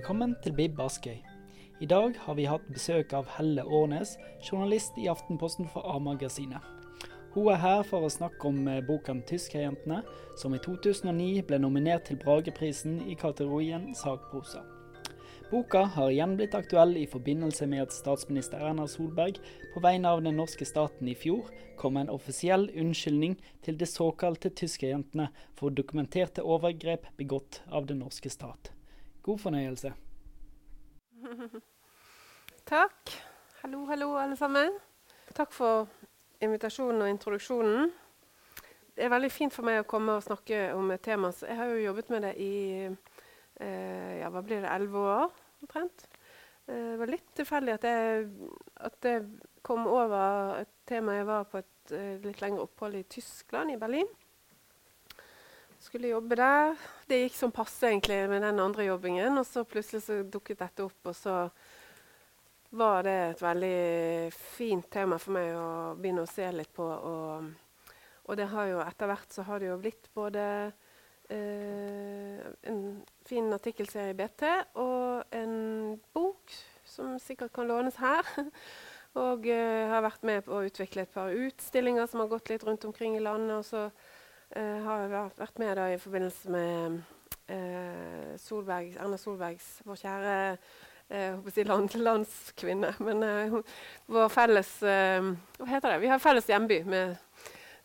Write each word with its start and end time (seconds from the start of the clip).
Velkommen 0.00 0.30
til 0.40 0.54
Bib 0.56 0.78
Askøy. 0.80 1.18
I 1.84 1.86
dag 1.86 2.14
har 2.24 2.36
vi 2.38 2.46
hatt 2.48 2.68
besøk 2.72 3.10
av 3.12 3.26
Helle 3.34 3.66
Årnes, 3.68 4.14
journalist 4.40 4.96
i 4.96 5.10
Aftenposten 5.12 5.68
for 5.68 5.84
A-magasinet. 5.92 6.64
Hun 7.34 7.50
er 7.52 7.60
her 7.60 7.82
for 7.84 8.06
å 8.06 8.12
snakke 8.14 8.48
om 8.48 8.62
eh, 8.64 8.78
boken 8.86 9.20
'Tyskerjentene', 9.28 9.98
som 10.40 10.56
i 10.56 10.62
2009 10.64 11.44
ble 11.50 11.58
nominert 11.60 12.06
til 12.08 12.16
Brageprisen 12.24 12.96
i 13.12 13.18
kategorien 13.24 13.90
sakprosa. 13.92 14.64
Boka 15.50 15.84
har 15.98 16.08
igjen 16.08 16.38
blitt 16.40 16.56
aktuell 16.56 16.96
i 16.96 17.04
forbindelse 17.04 17.68
med 17.68 17.84
at 17.84 17.92
statsminister 17.92 18.64
Erna 18.70 18.88
Solberg 18.88 19.44
på 19.74 19.84
vegne 19.84 20.16
av 20.16 20.24
den 20.24 20.40
norske 20.40 20.64
staten 20.64 21.12
i 21.12 21.18
fjor 21.26 21.52
kom 21.76 21.98
med 21.98 22.08
en 22.08 22.16
offisiell 22.16 22.70
unnskyldning 22.72 23.36
til 23.60 23.76
de 23.76 23.84
såkalte 23.84 24.48
tyskerjentene 24.48 25.28
for 25.52 25.68
dokumenterte 25.68 26.40
overgrep 26.40 27.12
begått 27.20 27.60
av 27.68 27.84
den 27.84 28.00
norske 28.00 28.32
stat. 28.32 28.72
God 29.22 29.38
fornøyelse. 29.38 29.92
Takk. 32.72 33.16
Hallo, 33.62 33.84
hallo, 33.90 34.14
alle 34.16 34.36
sammen. 34.36 34.78
Takk 35.36 35.52
for 35.52 35.88
invitasjonen 36.40 37.02
og 37.04 37.10
introduksjonen. 37.12 37.90
Det 38.96 39.04
er 39.04 39.12
veldig 39.12 39.30
fint 39.32 39.54
for 39.54 39.66
meg 39.68 39.82
å 39.82 39.88
komme 39.88 40.16
og 40.16 40.24
snakke 40.24 40.70
om 40.76 40.88
et 40.94 41.04
tema. 41.04 41.32
Jeg 41.44 41.56
har 41.58 41.68
jo 41.68 41.84
jobbet 41.84 42.10
med 42.12 42.24
det 42.26 42.32
i 42.40 42.54
eh, 42.88 44.14
ja, 44.20 44.30
hva 44.32 44.42
blir 44.44 44.64
det, 44.64 44.72
elleve 44.72 45.04
år 45.04 45.36
omtrent. 45.60 46.06
Eh, 46.66 46.92
det 46.92 46.98
var 47.00 47.12
litt 47.12 47.30
tilfeldig 47.36 47.76
at, 47.76 47.86
at 48.88 49.10
jeg, 49.12 49.28
kom 49.62 49.84
over 49.84 50.62
et 50.62 50.72
tema 50.88 51.18
jeg 51.18 51.28
var 51.28 51.44
på 51.50 51.60
et 51.60 51.92
uh, 51.92 52.14
litt 52.24 52.40
lengre 52.40 52.64
opphold 52.64 52.96
i 52.96 53.02
Tyskland, 53.12 53.74
i 53.74 53.80
Berlin. 53.80 54.08
Skulle 55.80 56.10
jobbe 56.12 56.36
der. 56.36 56.74
Det 57.08 57.22
gikk 57.22 57.36
som 57.38 57.52
passe 57.56 57.88
egentlig 57.88 58.18
med 58.28 58.42
den 58.44 58.60
andre 58.60 58.84
jobbingen. 58.84 59.38
Og 59.40 59.46
så 59.48 59.64
plutselig 59.64 60.02
så 60.04 60.18
dukket 60.28 60.60
dette 60.60 60.84
opp, 60.84 61.00
og 61.08 61.16
så 61.16 61.36
var 62.76 63.06
det 63.06 63.16
et 63.30 63.42
veldig 63.42 64.30
fint 64.36 64.90
tema 64.92 65.18
for 65.18 65.34
meg 65.34 65.56
å 65.56 65.70
begynne 65.96 66.26
å 66.26 66.30
se 66.30 66.46
litt 66.52 66.70
på. 66.76 66.84
Og, 66.84 67.48
og 68.28 68.38
det 68.38 68.50
har 68.52 68.68
jo 68.70 68.84
etter 68.84 69.10
hvert 69.10 69.34
så 69.34 69.46
har 69.48 69.62
det 69.62 69.70
jo 69.70 69.80
blitt 69.80 70.12
både 70.14 70.44
eh, 71.32 72.44
en 72.70 72.84
fin 73.26 73.50
artikkelserie 73.56 74.12
i 74.12 74.20
BT 74.20 74.46
og 74.84 75.34
en 75.34 75.58
bok 76.14 76.54
som 76.84 77.16
sikkert 77.22 77.56
kan 77.56 77.70
lånes 77.70 77.98
her. 78.04 78.26
og 79.20 79.48
uh, 79.48 79.90
har 79.90 80.04
vært 80.04 80.22
med 80.28 80.44
på 80.46 80.54
å 80.54 80.64
utvikle 80.68 81.02
et 81.02 81.14
par 81.14 81.32
utstillinger 81.34 82.06
som 82.06 82.20
har 82.22 82.30
gått 82.30 82.52
litt 82.52 82.62
rundt 82.68 82.84
omkring 82.86 83.16
i 83.16 83.24
landet. 83.24 83.56
Og 83.56 83.66
så 83.66 83.88
uh, 84.56 84.78
har 84.86 85.08
vært 85.38 85.58
med 85.62 85.76
da, 85.78 85.88
i 85.92 85.98
forbindelse 86.00 86.52
med 86.52 87.00
uh, 87.50 88.36
Solberg, 88.40 88.94
Erna 88.98 89.18
Solbergs, 89.20 89.68
vår 89.86 90.00
kjære 90.02 90.36
uh, 90.56 91.62
land, 91.68 91.96
landskvinne. 92.08 92.92
Men 93.06 93.24
vår 94.10 94.28
felles 94.32 94.76
Hva 94.80 95.70
heter 95.70 95.94
det? 95.94 96.02
Vi 96.04 96.12
har 96.12 96.22
felles 96.22 96.48
hjemby 96.48 96.82
med 96.86 97.16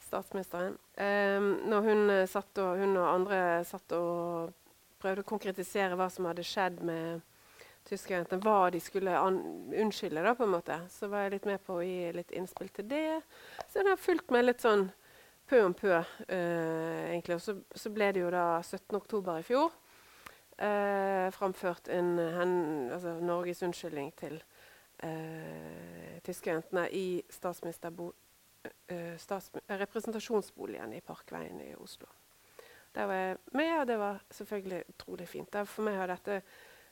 statsministeren. 0.05 0.77
når 0.95 1.81
hun, 1.81 2.11
satt 2.29 2.59
og, 2.61 2.77
hun 2.77 2.93
og 2.95 3.07
andre 3.09 3.39
satt 3.65 3.91
og 3.97 4.53
prøvde 5.01 5.23
å 5.25 5.27
konkretisere 5.27 5.97
hva 5.97 6.05
som 6.13 6.27
hadde 6.29 6.45
skjedd 6.45 6.77
med 6.85 7.23
tyskerne 7.89 8.39
hva 8.41 8.69
de 8.73 8.79
skulle 8.81 9.13
unnskylde. 9.21 10.23
da 10.23 10.33
på 10.35 10.43
en 10.43 10.53
måte. 10.55 10.77
Så 10.89 11.07
var 11.07 11.25
jeg 11.25 11.35
litt 11.35 11.49
med 11.49 11.63
på 11.65 11.79
å 11.79 11.85
gi 11.85 12.11
litt 12.15 12.31
innspill 12.31 12.69
til 12.73 12.87
det. 12.89 13.21
Så 13.69 13.81
jeg 13.81 13.89
har 13.89 14.01
fulgt 14.01 14.31
med 14.33 14.45
litt 14.45 14.61
sånn 14.61 14.89
pø 15.49 15.61
om 15.65 15.73
pø, 15.77 15.93
uh, 15.97 17.11
egentlig. 17.11 17.37
Og 17.37 17.41
så, 17.41 17.55
så, 17.75 17.91
ble 17.93 18.11
det 18.15 18.23
jo 18.23 18.33
da 18.33 18.59
17.10. 18.61 19.31
i 19.39 19.45
fjor 19.45 19.69
uh, 19.69 21.31
framført 21.35 21.89
en, 21.93 22.17
hen, 22.39 22.53
altså 22.95 23.17
Norges 23.21 23.63
unnskyldning 23.65 24.11
til 24.19 24.37
uh, 25.03 26.19
tyskerjentene 26.25 26.89
i 26.91 27.07
statsministerbo, 27.29 28.13
Statsmi 29.21 29.61
representasjonsboligen 29.69 30.95
i 30.97 31.01
Parkveien 31.05 31.59
i 31.61 31.75
Oslo. 31.77 32.07
Der 32.95 33.05
var 33.05 33.19
jeg 33.19 33.35
med, 33.53 33.73
og 33.77 33.83
det 33.85 33.97
var 34.01 34.23
selvfølgelig 34.33 34.79
utrolig 34.89 35.27
fint. 35.29 35.51
Der 35.53 35.67
for 35.69 35.85
meg 35.85 35.99
har 35.99 36.09
dette 36.09 36.39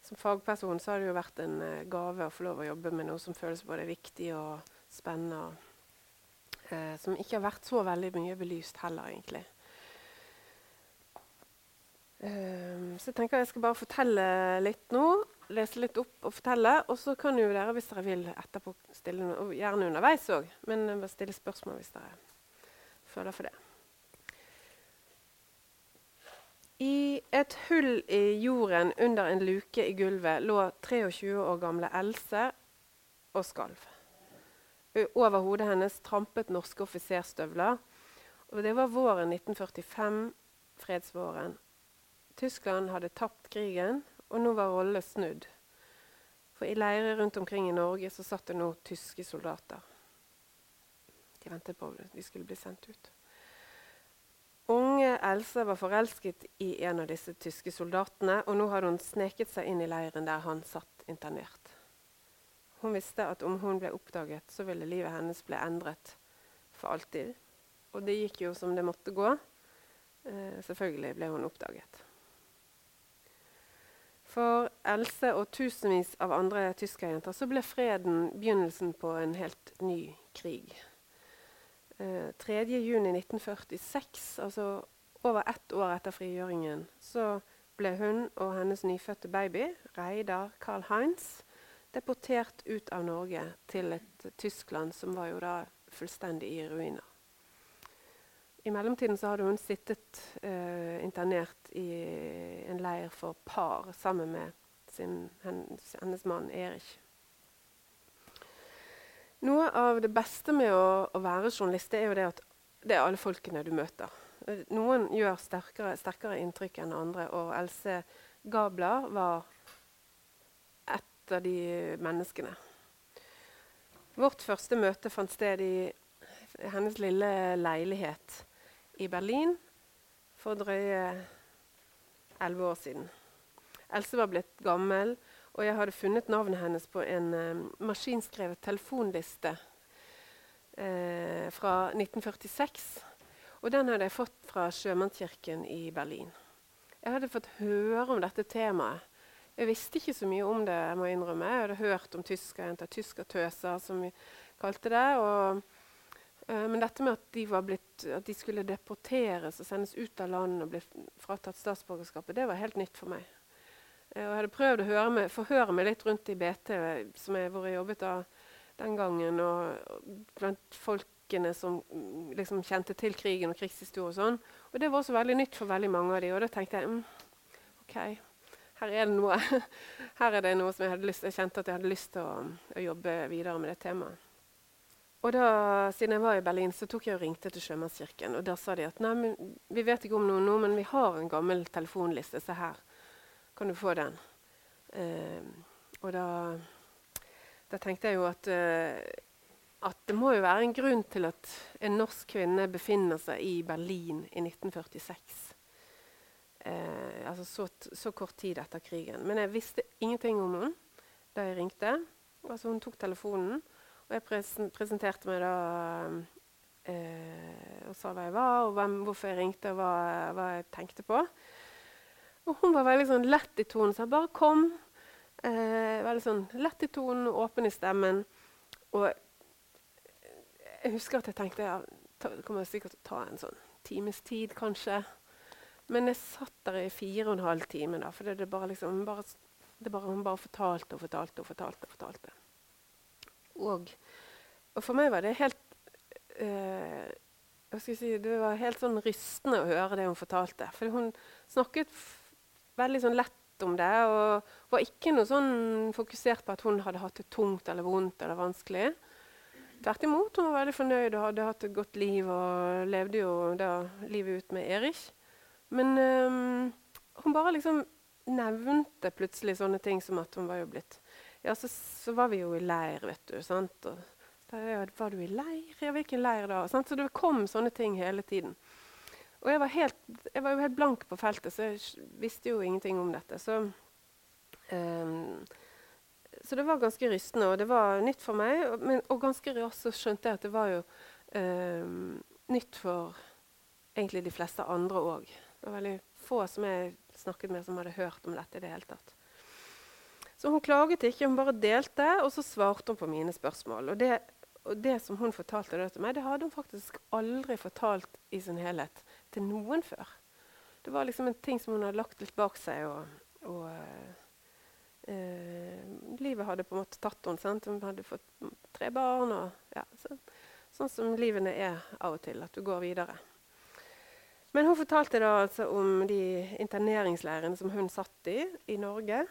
som 0.06 0.20
fagperson 0.20 0.78
så 0.84 0.92
har 0.92 1.02
det 1.02 1.08
jo 1.08 1.16
vært 1.18 1.42
en 1.42 1.56
gave 1.90 2.28
å 2.28 2.34
få 2.36 2.46
lov 2.46 2.62
å 2.62 2.68
jobbe 2.68 2.92
med 2.94 3.10
noe 3.10 3.18
som 3.24 3.34
føles 3.34 3.66
både 3.66 3.88
viktig 3.90 4.30
og 4.38 4.76
spennende. 4.94 5.73
Uh, 6.72 6.94
som 7.02 7.18
ikke 7.20 7.38
har 7.38 7.48
vært 7.50 7.68
så 7.68 7.84
veldig 7.86 8.14
mye 8.16 8.38
belyst 8.40 8.80
heller, 8.84 9.12
egentlig. 9.12 9.44
Um, 12.24 12.94
så 12.96 13.10
jeg 13.10 13.18
tenker 13.18 13.42
jeg 13.42 13.50
skal 13.50 13.66
bare 13.66 13.76
fortelle 13.76 14.26
litt 14.64 14.96
nå. 14.96 15.08
Lese 15.54 15.82
litt 15.84 15.98
opp 16.00 16.30
og 16.30 16.36
fortelle. 16.38 16.78
Og 16.88 17.00
så 17.00 17.18
kan 17.20 17.38
jo 17.40 17.50
dere, 17.52 17.76
hvis 17.76 17.90
dere 17.92 18.06
vil, 18.06 18.24
etterpå 18.32 18.76
stille 18.96 19.28
noe, 19.28 19.36
og 19.44 19.58
gjerne 19.58 19.90
underveis 19.92 20.30
òg, 20.32 20.48
men 20.72 20.88
bare 20.94 21.12
stille 21.12 21.36
spørsmål 21.36 21.82
hvis 21.82 21.92
dere 21.98 22.16
føler 23.14 23.36
for 23.36 23.50
det. 23.50 23.54
I 26.84 27.22
et 27.32 27.54
hull 27.68 28.02
i 28.12 28.24
jorden 28.42 28.92
under 29.00 29.30
en 29.30 29.44
luke 29.46 29.84
i 29.86 29.94
gulvet 29.96 30.44
lå 30.44 30.58
23 30.84 31.36
år 31.40 31.60
gamle 31.62 31.92
Else 31.96 32.48
og 33.34 33.46
skalv. 33.46 33.93
Over 34.94 35.42
hodet 35.42 35.68
hennes 35.68 36.00
trampet 36.06 36.52
norske 36.54 36.86
offiserstøvler. 36.86 37.80
Og 38.54 38.64
det 38.64 38.76
var 38.78 38.92
våren 38.94 39.34
1945, 39.34 40.20
fredsvåren. 40.78 41.58
Tyskland 42.38 42.90
hadde 42.94 43.10
tapt 43.10 43.50
krigen, 43.54 44.04
og 44.30 44.42
nå 44.42 44.54
var 44.58 44.70
rollene 44.74 45.02
snudd. 45.02 45.48
For 46.54 46.70
i 46.70 46.78
leirer 46.78 47.18
rundt 47.18 47.38
omkring 47.38 47.70
i 47.70 47.76
Norge 47.76 48.10
så 48.14 48.26
satt 48.26 48.46
det 48.52 48.58
nå 48.58 48.70
tyske 48.86 49.26
soldater. 49.26 49.82
De 51.42 51.50
ventet 51.50 51.78
på 51.78 51.90
at 51.92 52.14
de 52.14 52.24
skulle 52.24 52.46
bli 52.46 52.58
sendt 52.58 52.90
ut. 52.90 53.12
Unge 54.72 55.18
Else 55.18 55.66
var 55.68 55.76
forelsket 55.76 56.46
i 56.64 56.84
en 56.88 57.02
av 57.04 57.10
disse 57.10 57.34
tyske 57.34 57.72
soldatene, 57.74 58.40
og 58.48 58.56
nå 58.56 58.70
hadde 58.72 58.94
hun 58.94 59.02
sneket 59.02 59.52
seg 59.52 59.68
inn 59.68 59.82
i 59.84 59.90
leiren 59.92 60.30
der 60.30 60.46
han 60.46 60.64
satt 60.64 61.04
internert. 61.12 61.63
Hun 62.84 62.98
visste 62.98 63.24
at 63.32 63.44
om 63.48 63.56
hun 63.62 63.78
ble 63.80 63.94
oppdaget, 63.96 64.44
så 64.52 64.66
ville 64.68 64.86
livet 64.86 65.12
hennes 65.14 65.40
bli 65.48 65.56
endret 65.56 66.18
for 66.76 66.88
alltid. 66.92 67.32
Og 67.96 68.04
det 68.04 68.18
gikk 68.18 68.42
jo 68.44 68.54
som 68.58 68.76
det 68.76 68.84
måtte 68.84 69.12
gå. 69.16 69.30
Eh, 70.28 70.58
selvfølgelig 70.68 71.16
ble 71.16 71.28
hun 71.32 71.46
oppdaget. 71.48 72.02
For 74.34 74.68
Else 74.90 75.34
og 75.38 75.52
tusenvis 75.54 76.16
av 76.24 76.32
andre 76.36 76.74
tyskerjenter 76.76 77.32
så 77.38 77.46
ble 77.48 77.62
freden 77.64 78.32
begynnelsen 78.34 78.94
på 79.00 79.10
en 79.22 79.36
helt 79.38 79.72
ny 79.80 80.16
krig. 80.36 80.76
3.6.1946, 82.04 84.40
eh, 84.40 84.44
altså 84.44 84.84
over 85.24 85.44
ett 85.48 85.72
år 85.72 85.94
etter 85.94 86.12
frigjøringen, 86.12 86.88
så 87.00 87.40
ble 87.80 87.96
hun 87.96 88.28
og 88.36 88.58
hennes 88.58 88.84
nyfødte 88.84 89.28
baby, 89.32 89.72
Reidar 89.96 90.52
Karl 90.60 90.84
Heinz, 90.90 91.46
deportert 91.94 92.64
ut 92.66 92.90
av 92.90 93.06
Norge 93.06 93.44
til 93.70 93.94
et 93.94 94.26
Tyskland 94.38 94.96
som 94.96 95.14
var 95.16 95.30
jo 95.30 95.42
da 95.44 95.56
fullstendig 95.94 96.50
i 96.50 96.68
ruiner. 96.70 97.06
I 98.64 98.72
mellomtiden 98.72 99.18
så 99.20 99.34
hadde 99.34 99.46
hun 99.46 99.60
sittet 99.60 100.22
uh, 100.44 101.04
internert 101.04 101.70
i 101.76 101.88
en 102.72 102.80
leir 102.82 103.12
for 103.12 103.36
par 103.46 103.92
sammen 103.98 104.32
med 104.32 104.52
sin, 104.92 105.30
hennes, 105.44 105.96
hennes 106.02 106.26
mann 106.26 106.50
Erik. 106.52 106.86
Noe 109.44 109.68
av 109.76 110.00
det 110.02 110.10
beste 110.16 110.56
med 110.56 110.72
å, 110.72 111.10
å 111.12 111.20
være 111.20 111.52
journalist 111.52 111.94
er 111.98 112.08
jo 112.08 112.16
det 112.16 112.30
at 112.30 112.40
det 112.84 112.96
er 112.96 113.04
alle 113.04 113.20
folkene 113.20 113.64
du 113.68 113.74
møter. 113.76 114.12
Noen 114.76 115.10
gjør 115.16 115.36
sterkere, 115.40 115.98
sterkere 116.00 116.40
inntrykk 116.40 116.82
enn 116.84 116.96
andre, 116.96 117.28
og 117.36 117.52
Else 117.56 118.02
Gabler 118.44 119.10
var 119.12 119.44
av 121.32 121.44
de 121.46 121.96
menneskene. 122.04 122.52
Vårt 124.20 124.44
første 124.46 124.78
møte 124.78 125.10
fant 125.10 125.32
sted 125.32 125.62
i 125.64 125.76
hennes 126.74 127.00
lille 127.02 127.30
leilighet 127.58 128.44
i 129.02 129.08
Berlin 129.10 129.56
for 130.38 130.60
drøye 130.60 131.06
elleve 132.44 132.68
år 132.74 132.82
siden. 132.82 133.08
Else 133.94 134.18
var 134.18 134.30
blitt 134.30 134.60
gammel 134.66 135.16
og 135.54 135.66
jeg 135.68 135.76
hadde 135.78 135.94
funnet 135.94 136.30
navnet 136.34 136.62
hennes 136.64 136.86
på 136.90 137.04
en 137.06 137.34
uh, 137.34 137.64
maskinskrevet 137.86 138.62
telefonliste 138.66 139.52
uh, 139.54 141.50
fra 141.54 141.74
1946. 141.94 142.88
Og 143.62 143.72
den 143.72 143.92
hadde 143.92 144.08
jeg 144.08 144.16
fått 144.16 144.40
fra 144.50 144.66
Sjømannskirken 144.74 145.62
i 145.70 145.92
Berlin. 145.94 146.32
Jeg 147.04 147.14
hadde 147.16 147.30
fått 147.32 147.52
høre 147.60 148.16
om 148.16 148.24
dette 148.24 148.48
temaet. 148.50 149.06
Jeg 149.54 149.70
visste 149.70 150.00
ikke 150.00 150.16
så 150.18 150.28
mye 150.30 150.46
om 150.50 150.64
det. 150.66 150.74
Jeg 150.74 150.98
må 150.98 151.08
innrømme. 151.12 151.50
Jeg 151.52 151.62
hadde 151.68 151.80
hørt 151.84 152.16
om 152.18 152.26
tyskerjenter, 152.26 152.90
tyskertøser, 152.90 153.78
som 153.84 154.02
vi 154.02 154.10
kalte 154.62 154.90
det. 154.90 155.06
Og, 155.22 155.62
uh, 156.48 156.66
men 156.72 156.82
dette 156.82 157.06
med 157.06 157.20
at 157.20 157.28
de, 157.38 157.46
blitt, 157.68 158.08
at 158.18 158.26
de, 158.26 158.36
skulle 158.38 158.66
deporteres 158.66 159.62
og 159.62 159.70
sendes 159.70 159.94
ut 159.94 160.26
av 160.26 160.34
landet 160.34 160.66
og 160.66 160.74
bli 160.74 160.82
fratatt 161.22 161.60
statsborgerskapet, 161.60 162.40
det 162.40 162.50
var 162.50 162.62
helt 162.64 162.82
nytt 162.82 162.98
for 162.98 163.14
meg. 163.14 163.30
Og 164.14 164.22
jeg 164.22 164.34
hadde 164.40 164.54
prøvd 164.54 164.84
å 164.86 165.06
med, 165.14 165.30
forhøre 165.34 165.74
meg 165.74 165.90
litt 165.92 166.04
rundt 166.06 166.34
i 166.34 166.38
BT, 166.38 166.74
som 167.18 167.38
jeg, 167.38 167.54
hvor 167.54 167.70
jeg 167.70 167.78
jobbet 167.78 168.02
da, 168.02 168.18
den 168.82 168.98
gangen. 168.98 169.40
Og, 169.42 169.94
og 169.94 170.20
blant 170.42 170.82
folkene 170.82 171.54
som 171.58 171.78
mm, 171.94 172.36
liksom 172.42 172.66
kjente 172.66 172.98
til 172.98 173.14
krigen 173.18 173.54
og 173.54 173.62
krigshistorie 173.62 174.10
og 174.10 174.18
sånn. 174.18 174.44
Og 174.74 174.82
det 174.82 174.90
var 174.90 175.06
også 175.06 175.14
veldig 175.14 175.42
nytt 175.46 175.62
for 175.62 175.70
veldig 175.70 175.94
mange 175.94 176.18
av 176.18 176.26
de, 176.26 176.34
og 176.34 176.46
da 176.46 176.54
tenkte 176.58 176.82
jeg 176.82 176.90
mm, 176.90 177.02
OK, 177.86 177.98
her 178.84 178.92
er 178.92 179.08
det 179.08 179.16
noe. 179.16 179.40
her 180.20 180.38
er 180.38 180.46
det 180.46 180.54
noe 180.60 180.76
som 180.76 180.86
jeg 180.86 181.02
lyst 181.08 181.26
Jeg 181.28 181.36
kjente 181.38 181.64
at 181.64 181.72
jeg 181.72 181.80
hadde 181.80 181.92
lyst 181.92 182.14
til 182.16 182.28
å, 182.28 182.44
å 182.76 182.86
jobbe 182.92 183.18
videre 183.32 183.58
med 183.62 183.72
det 183.74 183.80
temaet. 183.86 184.30
Og 185.24 185.32
da, 185.32 185.48
siden 185.96 186.18
jeg 186.18 186.24
var 186.26 186.36
i 186.36 186.44
Berlin, 186.44 186.74
så 186.76 186.84
tok 186.90 187.06
jeg 187.08 187.16
og 187.16 187.22
ringte 187.22 187.48
til 187.54 187.64
Sjømannskirken. 187.64 188.34
Og 188.36 188.44
da 188.44 188.58
sa 188.60 188.76
de 188.76 188.90
at 188.90 188.98
nei, 189.04 189.14
men, 189.16 189.54
vi 189.72 189.86
vet 189.88 190.04
ikke 190.04 190.18
om 190.18 190.26
noe 190.28 190.42
nå, 190.44 190.58
men 190.66 190.76
vi 190.76 190.84
har 190.90 191.16
en 191.16 191.30
gammel 191.32 191.64
telefonliste. 191.72 192.42
Se 192.44 192.58
her. 192.58 192.82
Kan 193.56 193.72
du 193.72 193.78
få 193.80 193.94
den? 193.96 194.18
Uh, 194.92 195.48
og 196.04 196.12
da, 196.12 196.26
da, 197.72 197.80
tenkte 197.80 198.12
jeg 198.12 198.20
jo 198.20 198.28
at, 198.28 198.52
uh, 198.52 199.00
at 199.88 200.04
det 200.12 200.18
må 200.20 200.36
jo 200.36 200.44
være 200.44 200.68
en 200.68 200.76
grunn 200.76 201.08
til 201.08 201.30
at 201.32 201.56
en 201.80 201.96
norsk 202.04 202.36
kvinne 202.36 202.68
befinner 202.74 203.22
seg 203.22 203.40
i 203.48 203.56
Berlin 203.64 204.26
i 204.28 204.44
1946. 204.44 205.53
Eh, 206.66 207.30
altså 207.30 207.44
så, 207.46 207.68
så, 207.92 208.12
kort 208.16 208.38
tid 208.40 208.60
etter 208.62 208.80
krigen. 208.80 209.24
Men 209.28 209.42
jeg 209.42 209.52
visste 209.52 209.84
ingenting 210.00 210.40
om 210.40 210.56
henne 210.56 210.72
da 211.36 211.48
jeg 211.48 211.58
ringte. 211.58 211.98
Altså 212.48 212.72
Hun 212.72 212.80
tok 212.84 212.96
telefonen. 213.00 213.60
Og 214.08 214.16
jeg 214.16 214.24
presen 214.28 214.70
presenterte 214.76 215.30
meg 215.30 215.42
da 215.44 215.54
eh, 216.92 217.84
og 217.88 217.96
sa 217.98 218.12
hva 218.14 218.28
jeg 218.28 218.36
var, 218.36 218.68
og 218.68 218.74
hvem, 218.78 218.98
hvorfor 219.08 219.32
jeg 219.32 219.40
ringte, 219.40 219.72
og 219.72 219.80
hva, 219.80 219.92
hva, 220.36 220.48
jeg 220.58 220.66
tenkte 220.76 221.06
på. 221.08 221.20
Og 222.44 222.60
hun 222.62 222.76
var 222.76 222.88
veldig 222.88 223.08
sånn 223.10 223.28
lett 223.30 223.64
i 223.64 223.66
tonen. 223.70 223.96
Sa 223.96 224.06
'bare 224.06 224.32
kom'. 224.36 224.72
Eh, 225.44 226.04
veldig 226.04 226.24
sånn 226.24 226.46
lett 226.64 226.84
i 226.84 226.88
tonen, 226.88 227.28
åpen 227.28 227.66
i 227.66 227.72
stemmen. 227.72 228.24
Og 228.94 229.10
jeg 230.84 230.92
husker 230.92 231.18
at 231.18 231.28
jeg 231.28 231.36
tenkte 231.36 231.64
ja, 231.64 231.82
det 232.24 232.46
kommer 232.46 232.68
sikkert 232.68 232.92
til 232.96 233.00
å 233.04 233.08
ta 233.10 233.20
en 233.28 233.40
sånn 233.40 233.60
times 233.84 234.22
tid, 234.22 234.54
kanskje. 234.56 235.02
Men 235.94 236.10
jeg 236.10 236.18
satt 236.20 236.56
der 236.66 236.80
i 236.82 236.94
fire 236.94 237.28
og 237.30 237.38
en 237.38 237.48
halv 237.48 237.68
time, 237.70 238.00
da, 238.02 238.10
for 238.14 238.28
det, 238.28 238.40
det 238.42 238.50
bare 238.50 238.72
liksom, 238.72 239.04
bare, 239.08 239.26
det 239.78 239.92
bare, 239.94 240.10
hun 240.10 240.24
bare 240.26 240.42
fortalte 240.42 240.98
og 240.98 241.04
fortalte 241.04 241.44
og 241.44 241.50
fortalte. 241.50 241.86
og 241.86 241.94
fortalte. 241.94 242.34
Og, 243.62 243.94
og 244.74 244.82
for 244.82 244.98
meg 244.98 245.12
var 245.14 245.26
det 245.26 245.36
helt 245.38 245.60
eh, 246.42 247.14
si, 247.78 247.96
Det 248.18 248.40
var 248.42 248.58
helt 248.58 248.82
sånn 248.82 248.98
rystende 249.06 249.62
å 249.62 249.70
høre 249.70 250.00
det 250.00 250.10
hun 250.10 250.18
fortalte. 250.18 250.72
For 250.78 250.94
hun 250.94 251.12
snakket 251.52 251.94
veldig 252.80 253.04
sånn 253.04 253.18
lett 253.20 253.40
om 253.64 253.78
det, 253.78 253.94
og 254.10 254.54
var 254.74 254.84
ikke 254.84 255.14
noe 255.14 255.30
sånn 255.30 255.92
fokusert 255.96 256.42
på 256.44 256.56
at 256.56 256.64
hun 256.66 256.82
hadde 256.84 257.02
hatt 257.04 257.20
det 257.22 257.30
tungt 257.32 257.70
eller 257.70 257.86
vondt 257.86 258.26
eller 258.26 258.40
vanskelig. 258.40 258.90
Tvert 259.84 260.06
imot, 260.08 260.38
hun 260.40 260.50
var 260.50 260.62
veldig 260.64 260.74
fornøyd 260.78 261.16
og 261.18 261.26
hadde 261.28 261.46
hatt 261.48 261.66
et 261.68 261.76
godt 261.76 262.00
liv 262.00 262.28
og 262.32 262.88
levde 262.90 263.20
jo 263.22 263.34
da 263.60 263.84
livet 264.10 264.42
ut 264.42 264.56
med 264.58 264.70
Erich. 264.72 265.04
Men 265.74 265.98
um, 265.98 266.72
hun 267.24 267.36
bare 267.36 267.56
liksom 267.56 267.84
nevnte 268.30 269.12
plutselig 269.12 269.58
sånne 269.60 269.80
ting 269.84 270.02
som 270.02 270.22
at 270.22 270.36
hun 270.38 270.48
var 270.48 270.62
jo 270.62 270.70
blitt 270.72 271.00
ja, 271.44 271.56
så, 271.60 271.68
så, 271.68 272.14
var 272.16 272.30
vi 272.32 272.38
jo 272.40 272.54
i 272.56 272.62
leir, 272.64 273.04
vet 273.04 273.26
du. 273.28 273.42
sant? 273.44 273.88
Og, 273.90 273.98
var 274.96 275.12
du 275.12 275.20
i 275.20 275.28
leir? 275.28 275.74
Ja, 275.84 275.92
hvilken 275.92 276.22
leir 276.24 276.48
da? 276.48 276.62
Så 276.72 276.96
det 276.96 277.10
kom 277.12 277.44
sånne 277.52 277.74
ting 277.76 277.98
hele 278.00 278.24
tiden. 278.24 278.54
Og 279.44 279.52
jeg 279.52 279.60
var, 279.60 279.72
helt, 279.74 279.98
jeg 280.32 280.44
var 280.46 280.56
jo 280.56 280.62
helt 280.64 280.78
blank 280.78 281.04
på 281.10 281.18
feltet, 281.20 281.52
så 281.52 281.74
jeg 281.74 282.08
visste 282.22 282.54
jo 282.54 282.62
ingenting 282.64 283.02
om 283.02 283.12
dette. 283.12 283.42
Så, 283.44 283.58
um, 284.72 285.42
så 286.40 286.56
det 286.56 286.64
var 286.64 286.80
ganske 286.80 287.12
rystende, 287.12 287.50
og 287.52 287.60
det 287.60 287.68
var 287.68 288.00
nytt 288.08 288.24
for 288.24 288.40
meg. 288.40 288.64
Og, 288.70 288.88
men, 288.88 289.04
og 289.12 289.20
ganske 289.26 289.58
raskt 289.60 289.84
så 289.84 289.92
skjønte 289.98 290.32
jeg 290.32 290.40
at 290.40 290.48
det 290.48 290.54
var 290.54 290.72
jo 290.72 290.80
um, 291.36 292.22
nytt 292.56 292.80
for 292.80 293.20
egentlig 294.00 294.24
de 294.24 294.32
fleste 294.32 294.64
andre 294.64 295.04
òg. 295.18 295.28
Det 295.64 295.70
var 295.70 295.78
veldig 295.78 296.00
få 296.20 296.42
som 296.52 296.66
jeg 296.68 296.88
snakket 297.16 297.52
med, 297.56 297.64
som 297.64 297.78
hadde 297.80 297.94
hørt 297.96 298.26
om 298.28 298.34
dette 298.36 298.60
i 298.60 298.64
det 298.66 298.72
hele 298.74 298.88
tatt. 298.90 299.14
Så 300.36 300.52
hun 300.52 300.60
klaget 300.60 301.06
ikke, 301.08 301.30
hun 301.30 301.38
bare 301.40 301.54
delte, 301.56 302.08
og 302.20 302.34
så 302.36 302.44
svarte 302.44 302.92
hun 302.92 303.00
på 303.00 303.08
mine 303.08 303.32
spørsmål. 303.32 303.94
Og 303.94 304.02
det, 304.02 304.18
og 304.68 304.82
det 304.84 304.98
som 305.06 305.16
hun 305.22 305.32
fortalte 305.32 305.80
til 305.88 306.04
meg, 306.04 306.18
det 306.18 306.26
hadde 306.26 306.50
hun 306.50 306.52
faktisk 306.52 307.00
aldri 307.16 307.56
fortalt 307.56 308.20
i 308.36 308.42
sin 308.44 308.60
helhet 308.60 309.06
til 309.32 309.48
noen 309.48 309.88
før. 309.88 310.12
Det 310.84 310.92
var 310.92 311.08
liksom 311.08 311.32
en 311.32 311.40
ting 311.40 311.64
som 311.64 311.78
hun 311.78 311.88
hadde 311.88 312.02
lagt 312.02 312.20
litt 312.20 312.36
bak 312.36 312.60
seg. 312.60 312.84
og, 312.84 313.48
og 313.48 313.72
eh, 315.08 315.80
livet 316.20 316.44
hadde 316.50 316.68
på 316.68 316.76
en 316.76 316.84
måte 316.84 317.00
tatt 317.00 317.24
henne. 317.24 317.40
Sant? 317.40 317.72
Hun 317.72 317.80
hadde 317.88 318.04
fått 318.04 318.52
tre 318.76 318.92
barn. 318.92 319.32
Og, 319.32 319.70
ja, 319.80 319.88
så, 319.96 320.20
sånn 320.76 320.92
som 320.92 321.16
livene 321.16 321.56
er 321.56 321.80
av 322.04 322.20
og 322.20 322.26
til, 322.28 322.44
at 322.44 322.52
du 322.52 322.68
går 322.68 322.84
videre. 322.84 323.16
Men 324.54 324.68
hun 324.70 324.78
fortalte 324.78 325.18
da 325.22 325.32
altså 325.44 325.66
om 325.74 326.04
de 326.08 326.20
interneringsleirene 326.62 327.58
som 327.58 327.72
hun 327.74 327.90
satt 327.90 328.30
i 328.30 328.44
i 328.70 328.78
Norge. 328.78 329.24